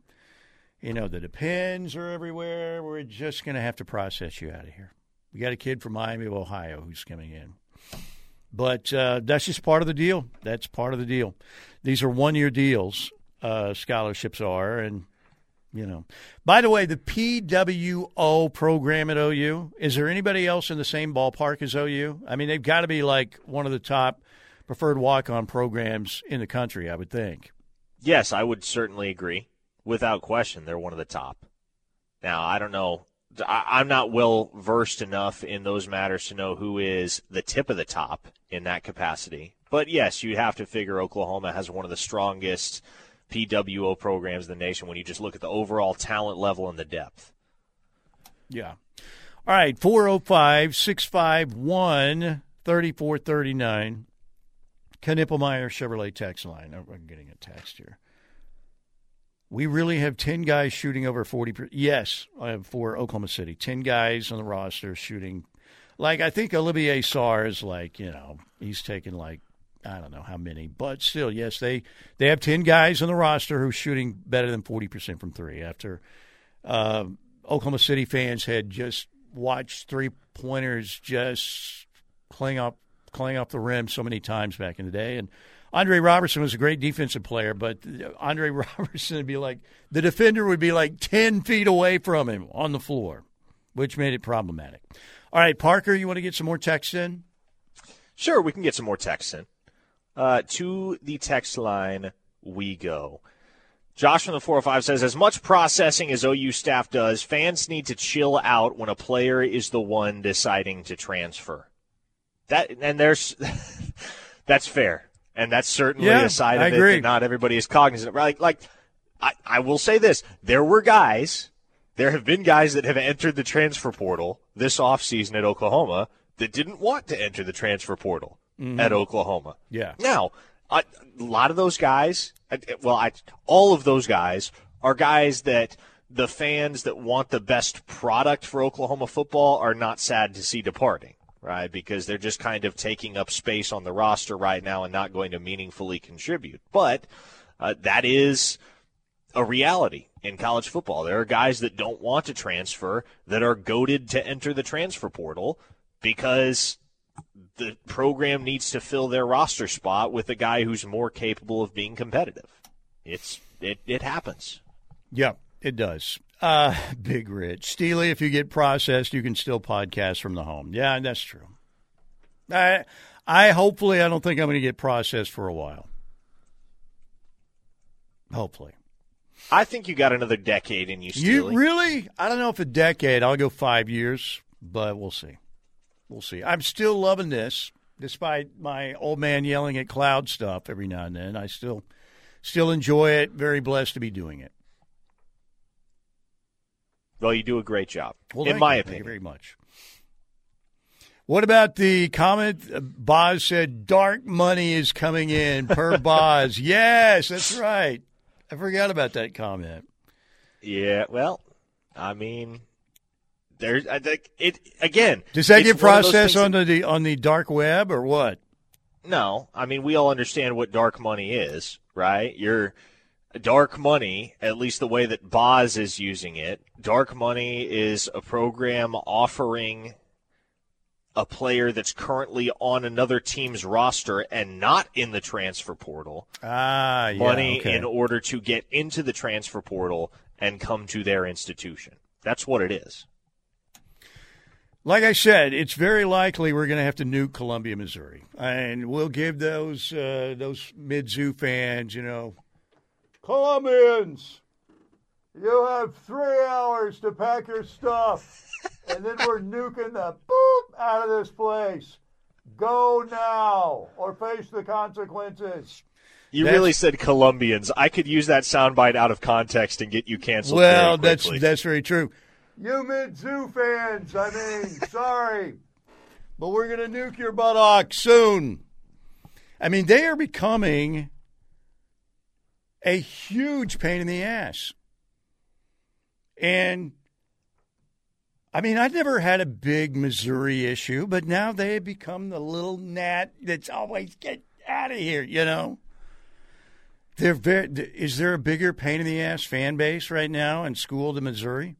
[0.81, 2.81] you know the depends are everywhere.
[2.81, 4.93] We're just going to have to process you out of here.
[5.31, 7.53] We got a kid from Miami of Ohio who's coming in.
[8.51, 10.27] But uh, that's just part of the deal.
[10.43, 11.35] That's part of the deal.
[11.81, 13.11] These are one year deals
[13.43, 15.03] uh, scholarships are, and
[15.73, 16.05] you know.
[16.45, 21.13] By the way, the PWO program at OU is there anybody else in the same
[21.13, 22.21] ballpark as OU?
[22.27, 24.21] I mean, they've got to be like one of the top
[24.65, 27.51] preferred walk-on programs in the country, I would think.
[28.01, 29.49] Yes, I would certainly agree.
[29.85, 31.45] without question, they're one of the top.
[32.21, 33.05] Now, I don't know.
[33.45, 37.69] I, I'm not well versed enough in those matters to know who is the tip
[37.69, 39.55] of the top in that capacity.
[39.69, 42.83] But yes, you have to figure Oklahoma has one of the strongest
[43.33, 46.77] PWO programs in the nation when you just look at the overall talent level and
[46.77, 47.31] the depth.
[48.47, 48.73] Yeah.
[49.47, 54.05] All right, 405 651 3439.
[55.01, 56.73] Knippelmeyer Chevrolet text line.
[56.73, 57.97] Oh, I'm getting a text here.
[59.49, 61.69] We really have 10 guys shooting over 40.
[61.71, 63.53] Yes, I have for Oklahoma City.
[63.53, 65.45] 10 guys on the roster shooting.
[65.97, 69.41] Like, I think Olivier Sarr is like, you know, he's taking like,
[69.85, 71.83] I don't know how many, but still, yes, they,
[72.17, 76.01] they have 10 guys on the roster who's shooting better than 40% from three after
[76.63, 77.05] uh,
[77.45, 81.87] Oklahoma City fans had just watched three pointers just
[82.29, 82.77] cling up,
[83.11, 85.17] cling off the rim so many times back in the day.
[85.17, 85.29] And
[85.73, 87.79] Andre Robertson was a great defensive player, but
[88.19, 89.59] Andre Robertson would be like
[89.91, 93.23] the defender would be like ten feet away from him on the floor,
[93.73, 94.81] which made it problematic.
[95.31, 97.23] All right, Parker, you want to get some more text in?
[98.15, 99.47] Sure, we can get some more text in.
[100.15, 102.11] Uh, to the text line
[102.43, 103.19] we go.
[103.95, 107.95] Josh from the 405 says, as much processing as OU staff does, fans need to
[107.95, 111.67] chill out when a player is the one deciding to transfer.
[112.47, 113.35] That and there's
[114.45, 116.95] that's fair, and that's certainly Yeah, a side I of it agree.
[116.95, 118.09] that not everybody is cognizant.
[118.09, 118.15] of.
[118.15, 118.59] Like, like
[119.21, 121.49] I, I will say this: there were guys,
[121.95, 126.07] there have been guys that have entered the transfer portal this offseason at Oklahoma
[126.37, 129.55] that didn't want to enter the transfer portal at Oklahoma.
[129.69, 129.95] Yeah.
[129.99, 130.31] Now,
[130.69, 130.83] a,
[131.19, 132.33] a lot of those guys,
[132.81, 133.11] well, I,
[133.45, 134.51] all of those guys
[134.81, 135.75] are guys that
[136.09, 140.61] the fans that want the best product for Oklahoma football are not sad to see
[140.61, 141.71] departing, right?
[141.71, 145.13] Because they're just kind of taking up space on the roster right now and not
[145.13, 146.61] going to meaningfully contribute.
[146.71, 147.07] But
[147.59, 148.59] uh, that is
[149.33, 151.03] a reality in college football.
[151.03, 155.09] There are guys that don't want to transfer that are goaded to enter the transfer
[155.09, 155.59] portal
[156.01, 156.77] because
[157.57, 161.73] the program needs to fill their roster spot with a guy who's more capable of
[161.73, 162.49] being competitive.
[163.05, 164.61] It's it, it happens.
[165.11, 166.19] Yeah, it does.
[166.41, 167.71] Uh, Big Rich.
[167.71, 170.73] Steely, if you get processed, you can still podcast from the home.
[170.73, 171.47] Yeah, that's true.
[172.51, 172.83] I,
[173.25, 175.87] I hopefully, I don't think I'm going to get processed for a while.
[178.33, 178.73] Hopefully.
[179.51, 182.09] I think you got another decade in you, You really?
[182.17, 183.23] I don't know if a decade.
[183.23, 185.37] I'll go five years, but we'll see.
[186.09, 186.43] We'll see.
[186.43, 191.15] I'm still loving this, despite my old man yelling at cloud stuff every now and
[191.15, 191.35] then.
[191.35, 191.83] I still,
[192.41, 193.31] still enjoy it.
[193.31, 194.51] Very blessed to be doing it.
[197.19, 198.81] well, you do a great job, Well, in my you.
[198.81, 198.93] opinion.
[198.99, 199.55] Thank you very much.
[201.25, 202.69] What about the comment?
[202.73, 206.59] uh, Boz said dark money is coming in per Boz.
[206.59, 208.01] Yes, that's right.
[208.51, 209.87] I forgot about that comment.
[210.61, 211.39] Yeah, well,
[211.95, 212.59] I mean,
[213.63, 215.23] there's I think it again.
[215.33, 218.39] Does that get one of those processed on the on the dark web or what?
[219.05, 222.35] No, I mean we all understand what dark money is, right?
[222.37, 222.73] You're
[223.41, 226.61] dark money, at least the way that Boz is using it.
[226.79, 229.93] Dark money is a program offering
[231.15, 237.09] a player that's currently on another team's roster and not in the transfer portal Ah,
[237.09, 237.75] yeah, money okay.
[237.75, 241.93] in order to get into the transfer portal and come to their institution.
[242.23, 243.05] That's what it is.
[244.85, 248.89] Like I said, it's very likely we're going to have to nuke Columbia, Missouri, and
[248.89, 252.35] we'll give those uh, those Mizzou fans, you know,
[253.23, 254.39] Columbians,
[255.39, 258.45] you have three hours to pack your stuff,
[258.89, 261.97] and then we're nuking the boop out of this place.
[262.57, 265.83] Go now, or face the consequences.
[266.31, 267.71] You That's- really said Colombians.
[267.77, 270.59] I could use that soundbite out of context and get you canceled.
[270.59, 272.11] Well, that's that's very true.
[272.59, 275.55] Mizzou fans, I mean, sorry,
[276.37, 278.63] but we're going to nuke your buttocks soon.
[279.59, 281.09] I mean, they are becoming
[282.83, 284.73] a huge pain in the ass.
[286.41, 286.91] And
[288.53, 292.39] I mean, I've never had a big Missouri issue, but now they have become the
[292.39, 295.79] little gnat that's always get out of here, you know?
[297.17, 300.75] They're very, is there a bigger pain in the ass fan base right now in
[300.75, 301.77] school than Missouri?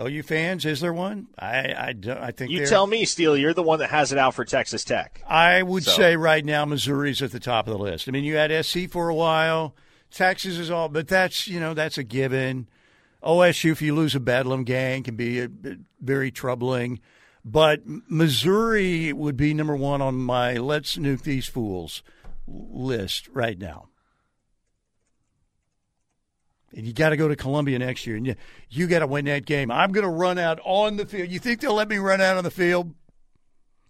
[0.00, 1.26] OU fans, is there one?
[1.38, 3.36] I I, don't, I think You tell me, Steele.
[3.36, 5.22] You're the one that has it out for Texas Tech.
[5.28, 8.08] I would So- say right now Missouri's at the top of the list.
[8.08, 9.74] I mean, you had SC for a while,
[10.10, 12.68] Texas is all, but that's you know that's a given.
[13.22, 16.98] OSU, if you lose a Bedlam gang, can be a, bit very troubling.
[17.44, 22.02] But Missouri would be number one on my let's nuke these fools
[22.46, 23.88] list right now.
[26.74, 28.34] And you got to go to Columbia next year, and you,
[28.70, 29.70] you got to win that game.
[29.70, 31.28] I'm going to run out on the field.
[31.28, 32.94] You think they'll let me run out on the field?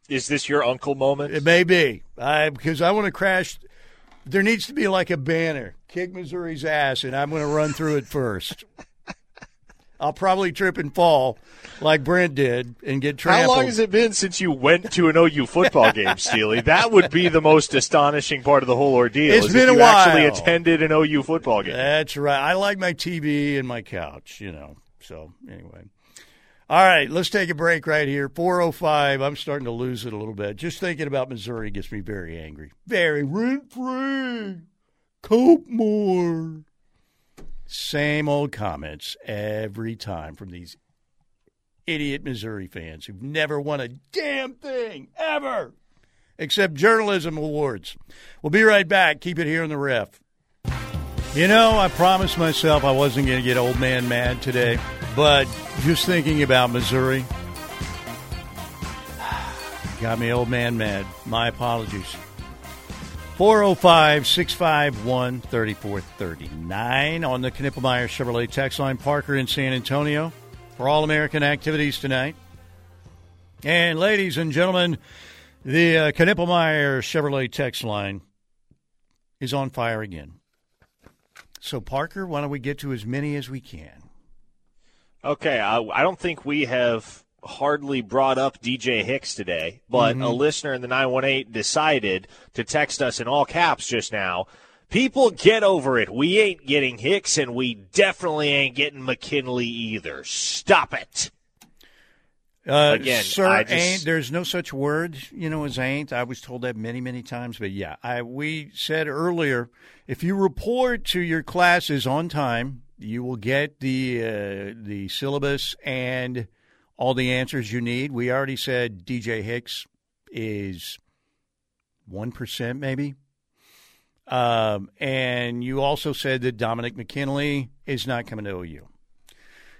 [0.08, 1.34] Is this your uncle moment?
[1.34, 3.58] It may be, I, because I want to crash.
[4.26, 7.72] There needs to be like a banner, kick Missouri's ass, and I'm going to run
[7.72, 8.64] through it first.
[10.02, 11.38] I'll probably trip and fall
[11.80, 13.50] like Brent did and get trampled.
[13.50, 16.60] How long has it been since you went to an OU football game, Steely?
[16.62, 19.32] That would be the most astonishing part of the whole ordeal.
[19.32, 20.32] It's been a you actually while.
[20.32, 21.74] attended an OU football game.
[21.74, 22.38] That's right.
[22.38, 24.76] I like my TV and my couch, you know.
[25.00, 25.84] So, anyway.
[26.68, 28.28] All right, let's take a break right here.
[28.28, 29.20] 405.
[29.20, 30.56] I'm starting to lose it a little bit.
[30.56, 32.72] Just thinking about Missouri gets me very angry.
[32.86, 34.62] Very rent free.
[35.22, 36.64] Cope more.
[37.72, 40.76] Same old comments every time from these
[41.86, 45.72] idiot Missouri fans who've never won a damn thing ever
[46.36, 47.96] except journalism awards.
[48.42, 49.22] We'll be right back.
[49.22, 50.20] Keep it here in the ref.
[51.34, 54.78] You know, I promised myself I wasn't going to get old man mad today,
[55.16, 55.48] but
[55.80, 57.24] just thinking about Missouri
[60.02, 61.06] got me old man mad.
[61.24, 62.16] My apologies.
[63.42, 68.96] 405 651 3439 on the Knippelmeyer Chevrolet text line.
[68.96, 70.32] Parker in San Antonio
[70.76, 72.36] for All American activities tonight.
[73.64, 74.96] And ladies and gentlemen,
[75.64, 78.20] the uh, Knippelmeyer Chevrolet text line
[79.40, 80.34] is on fire again.
[81.58, 84.04] So, Parker, why don't we get to as many as we can?
[85.24, 90.22] Okay, I, I don't think we have hardly brought up DJ Hicks today, but Mm-hmm.
[90.22, 94.46] a listener in the 918 decided to text us in all caps just now.
[94.90, 96.10] People get over it.
[96.10, 100.22] We ain't getting Hicks, and we definitely ain't getting McKinley either.
[100.24, 101.30] Stop it.
[102.66, 104.04] Uh, Again, sir, I just- ain't.
[104.04, 106.12] There's no such word, you know, as ain't.
[106.12, 107.58] I was told that many, many times.
[107.58, 109.68] But yeah, I we said earlier,
[110.06, 115.74] if you report to your classes on time, you will get the uh, the syllabus
[115.84, 116.46] and
[117.02, 118.12] all the answers you need.
[118.12, 119.86] We already said DJ Hicks
[120.30, 121.00] is
[122.06, 123.16] one percent, maybe.
[124.28, 128.86] Um, and you also said that Dominick McKinley is not coming to OU.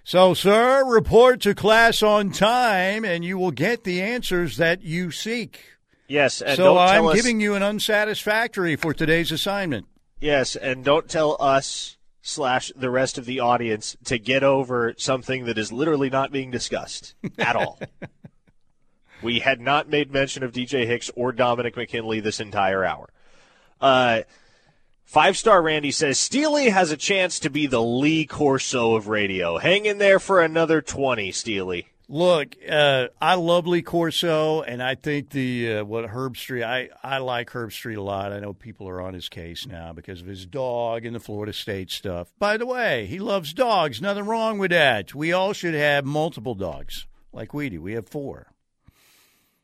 [0.03, 5.13] So, sir, report to class on time, and you will get the answers that you
[5.13, 5.61] seek.
[6.09, 9.87] Yes, and so I'm us, giving you an unsatisfactory for today's assignment.
[10.21, 15.45] yes, and don't tell us slash the rest of the audience to get over something
[15.45, 17.79] that is literally not being discussed at all.
[19.23, 23.11] we had not made mention of DJ Hicks or Dominick McKinley this entire hour.
[23.81, 24.23] Uh,
[25.05, 29.59] Five star Randy says Steely has a chance to be the Lee Corso of radio.
[29.59, 31.92] Hang in there for another twenty, Steely.
[32.15, 36.63] Look, uh, I love Lee Corso, and I think the uh, what Herbstreit.
[36.63, 38.35] I I like Herbstreit a lot.
[38.35, 41.55] I know people are on his case now because of his dog and the Florida
[41.55, 42.31] State stuff.
[42.39, 44.03] By the way, he loves dogs.
[44.03, 45.15] Nothing wrong with that.
[45.15, 47.81] We all should have multiple dogs, like we do.
[47.81, 48.53] We have four.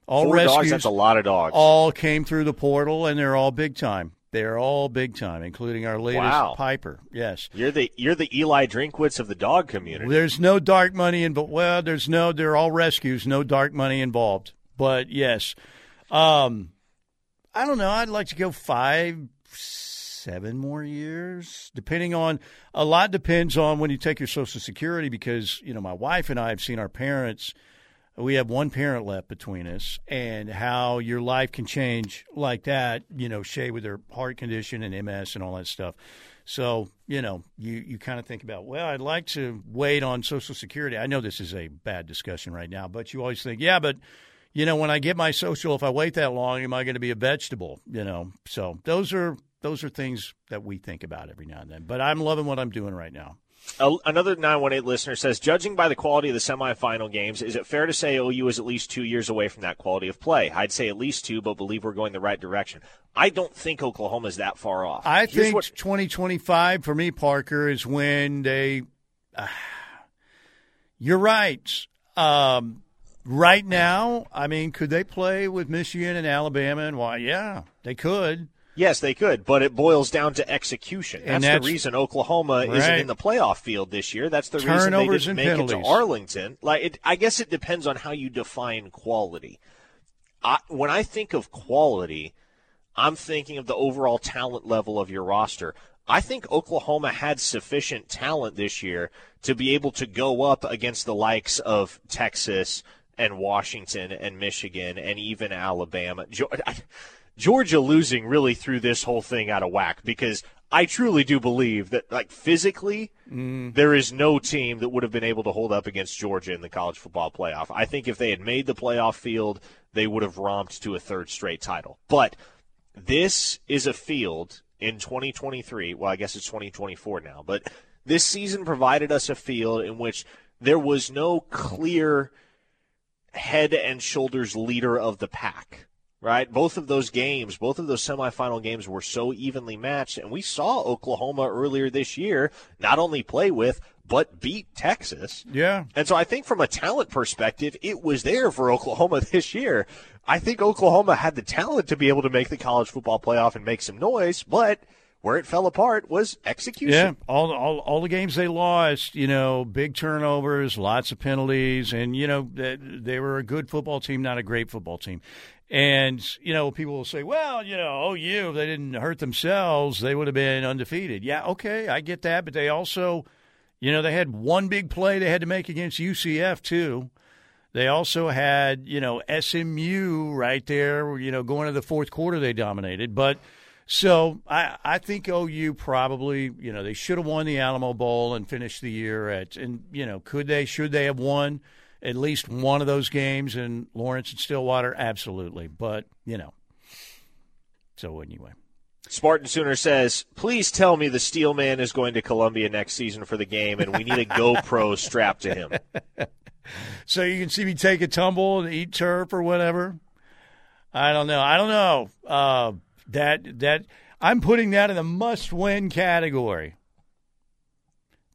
[0.06, 0.70] All Four rescues, dogs.
[0.70, 1.52] That's a lot of dogs.
[1.54, 4.12] all came through the portal, and they're all big time.
[4.30, 6.54] They're all big time, including our latest Wow.
[6.56, 7.00] Piper.
[7.10, 7.48] Yes.
[7.54, 10.10] You're the you're the Eli Drinkwitz of the dog community.
[10.10, 11.50] There's no dark money involved.
[11.50, 12.32] Well, there's no.
[12.32, 13.26] They're all rescues.
[13.26, 14.52] No dark money involved.
[14.76, 15.54] But yes,
[16.10, 16.70] um,
[17.54, 17.90] I don't know.
[17.90, 19.18] I'd like to go five,
[19.48, 22.38] seven more years, depending on.
[22.74, 26.28] A lot depends on when you take your Social Security, because you know my wife
[26.28, 27.54] and I have seen our parents.
[28.18, 33.04] We have one parent left between us, and how your life can change like that.
[33.16, 35.94] You know, Shay with her heart condition and MS and all that stuff.
[36.44, 40.22] So, you know, you, you kind of think about, well, I'd like to wait on
[40.22, 40.96] Social Security.
[40.96, 43.96] I know this is a bad discussion right now, but you always think, yeah, but,
[44.54, 46.94] you know, when I get my social, if I wait that long, am I going
[46.94, 47.80] to be a vegetable?
[47.86, 51.70] You know, so those are those are things that we think about every now and
[51.70, 51.84] then.
[51.84, 53.36] But I'm loving what I'm doing right now.
[53.80, 57.86] Another 918 listener says, judging by the quality of the semifinal games, is it fair
[57.86, 60.50] to say OU is at least two years away from that quality of play?
[60.50, 62.80] I'd say at least two, but believe we're going the right direction.
[63.14, 65.06] I don't think Oklahoma's that far off.
[65.06, 68.82] I Here's think what- 2025 for me, Parker, is when they.
[69.36, 69.46] Uh,
[70.98, 71.86] you're right.
[72.16, 72.82] Um,
[73.24, 76.82] right now, I mean, could they play with Michigan and Alabama?
[76.82, 77.18] And why?
[77.18, 78.48] Yeah, they could.
[78.78, 81.22] Yes, they could, but it boils down to execution.
[81.24, 84.30] That's, that's- the reason Oklahoma isn't in the playoff field this year.
[84.30, 86.58] That's the reason they Turnovers didn't make it to Arlington.
[86.62, 89.58] Like, it, I guess it depends on how you define quality.
[90.44, 92.34] I, when I think of quality,
[92.94, 95.74] I'm thinking of the overall talent level of your roster.
[96.06, 99.10] I think Oklahoma had sufficient talent this year
[99.42, 102.82] to be able to go up against the likes of Texas
[103.18, 106.26] and Washington and Michigan and even Alabama.
[107.38, 111.40] Geo- Georgia losing really threw this whole thing out of whack because I truly do
[111.40, 113.72] believe that, like physically, mm.
[113.72, 116.60] there is no team that would have been able to hold up against Georgia in
[116.60, 117.66] the college football playoff.
[117.74, 119.60] I think if they had made the playoff field,
[119.94, 121.98] they would have romped to a third straight title.
[122.08, 122.36] But
[122.94, 125.94] this is a field in 2023.
[125.94, 127.70] Well, I guess it's 2024 now, but
[128.04, 130.26] this season provided us a field in which
[130.60, 132.30] there was no clear
[133.32, 135.86] head and shoulders leader of the pack.
[136.20, 136.52] Right?
[136.52, 140.18] Both of those games, both of those semifinal games were so evenly matched.
[140.18, 142.50] And we saw Oklahoma earlier this year
[142.80, 145.44] not only play with, but beat Texas.
[145.52, 145.84] Yeah.
[145.94, 149.86] And so I think from a talent perspective, it was there for Oklahoma this year.
[150.26, 153.54] I think Oklahoma had the talent to be able to make the college football playoff
[153.54, 154.80] and make some noise, but
[155.20, 156.92] where it fell apart was execution.
[156.92, 161.92] Yeah, all, all all the games they lost, you know, big turnovers, lots of penalties,
[161.92, 165.20] and you know they, they were a good football team, not a great football team.
[165.70, 170.00] And you know, people will say, "Well, you know, OU, if they didn't hurt themselves,
[170.00, 173.26] they would have been undefeated." Yeah, okay, I get that, but they also,
[173.80, 177.10] you know, they had one big play they had to make against UCF too.
[177.74, 182.40] They also had, you know, SMU right there, you know, going to the fourth quarter
[182.40, 183.38] they dominated, but
[183.90, 188.34] so I, I think OU probably, you know, they should have won the Alamo Bowl
[188.34, 191.60] and finished the year at, and you know, could they, should they have won
[192.02, 194.94] at least one of those games in Lawrence and Stillwater?
[194.94, 196.52] Absolutely, but you know.
[197.96, 198.50] So anyway,
[199.08, 203.24] Spartan Sooner says, "Please tell me the Steel Man is going to Columbia next season
[203.24, 205.72] for the game, and we need a GoPro strapped to him."
[207.06, 209.98] so you can see me take a tumble and eat turf or whatever.
[210.92, 211.40] I don't know.
[211.40, 212.10] I don't know.
[212.26, 212.72] Uh,
[213.08, 213.86] that that
[214.20, 216.76] I'm putting that in the must-win category.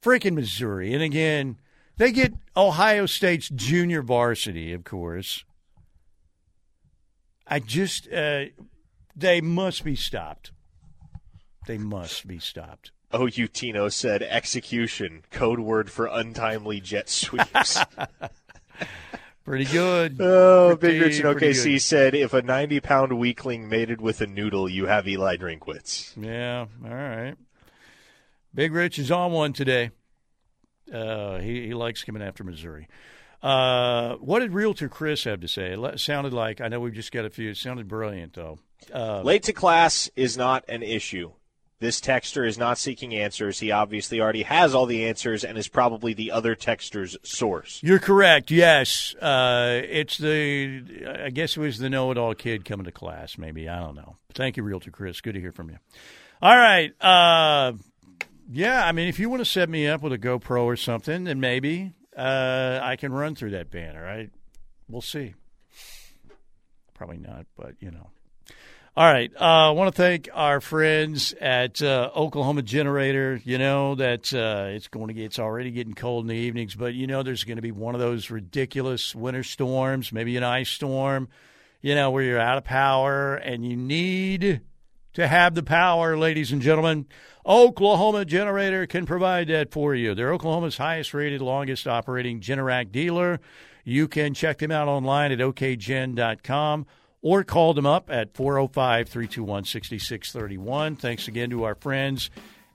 [0.02, 1.58] Freaking Missouri, and again,
[1.98, 5.46] they get Ohio State's junior varsity, of course.
[7.48, 8.46] I just uh,
[9.16, 10.52] they must be stopped.
[11.68, 12.92] They must be stopped.
[13.14, 17.80] OU Tino said, "Execution, code word for untimely jet sweeps."
[19.46, 20.18] Pretty good.
[20.22, 21.80] Oh, Pretty- Big Rich in pretty OKC good.
[21.82, 26.90] said, "If a ninety-pound weakling mated with a noodle, you have Eli Drinkwitz." Yeah, all
[26.96, 27.36] right.
[28.56, 29.92] Big Rich is on one today.
[30.94, 32.88] Uh, he he likes coming after Missouri.
[33.42, 35.74] Uh, what did Realtor Chris have to say?
[35.78, 37.50] It sounded like I know we've just got a few.
[37.50, 38.60] It sounded brilliant though.
[38.94, 41.32] Uh, Late to class is not an issue.
[41.84, 43.60] This texter is not seeking answers.
[43.60, 47.82] He obviously already has all the answers and is probably the other texter's source.
[47.84, 48.52] You're correct.
[48.52, 51.20] Yes, uh, it's the.
[51.26, 53.38] I guess it was the know-it-all kid coming to class.
[53.38, 54.16] Maybe I don't know.
[54.34, 55.20] Thank you, Realtor Chris.
[55.20, 55.78] Good to hear from you.
[56.42, 56.94] All right.
[57.02, 57.74] Uh,
[58.50, 61.26] yeah, I mean, if you want to set me up with a GoPro or something,
[61.26, 64.08] then maybe uh, I can run through that banner.
[64.08, 64.30] I
[64.88, 65.34] we'll see.
[66.94, 68.10] Probably not, but you know.
[68.96, 69.32] All right.
[69.42, 73.42] Uh, I want to thank our friends at uh, Oklahoma Generator.
[73.44, 76.76] You know that uh, it's going to get, it's already getting cold in the evenings,
[76.76, 80.44] but you know there's going to be one of those ridiculous winter storms, maybe an
[80.44, 81.28] ice storm,
[81.82, 84.62] you know, where you're out of power and you need
[85.14, 87.08] to have the power, ladies and gentlemen.
[87.48, 90.14] Oklahoma Generator can provide that for you.
[90.14, 93.40] They're Oklahoma's highest rated, longest operating Generac dealer.
[93.84, 96.86] You can check them out online at okgen.com
[97.24, 100.98] or call them up at 405 321 6631.
[100.98, 102.30] Thanks again to our friends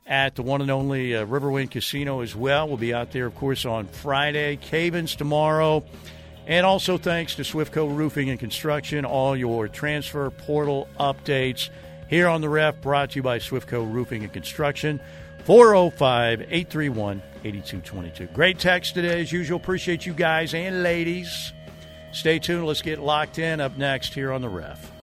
[0.07, 2.66] at the one and only uh, Riverwind Casino as well.
[2.66, 5.85] We'll be out there, of course, on Friday, Cavens tomorrow.
[6.47, 11.69] And also thanks to Swiftco Roofing and Construction, all your transfer portal updates
[12.09, 14.99] here on the ref, brought to you by Swiftco Roofing and Construction.
[15.45, 18.27] 405 831 8222.
[18.35, 19.59] Great text today, as usual.
[19.59, 21.53] Appreciate you guys and ladies.
[22.19, 22.66] Stay tuned.
[22.66, 24.90] Let's get locked in up next here on the ref.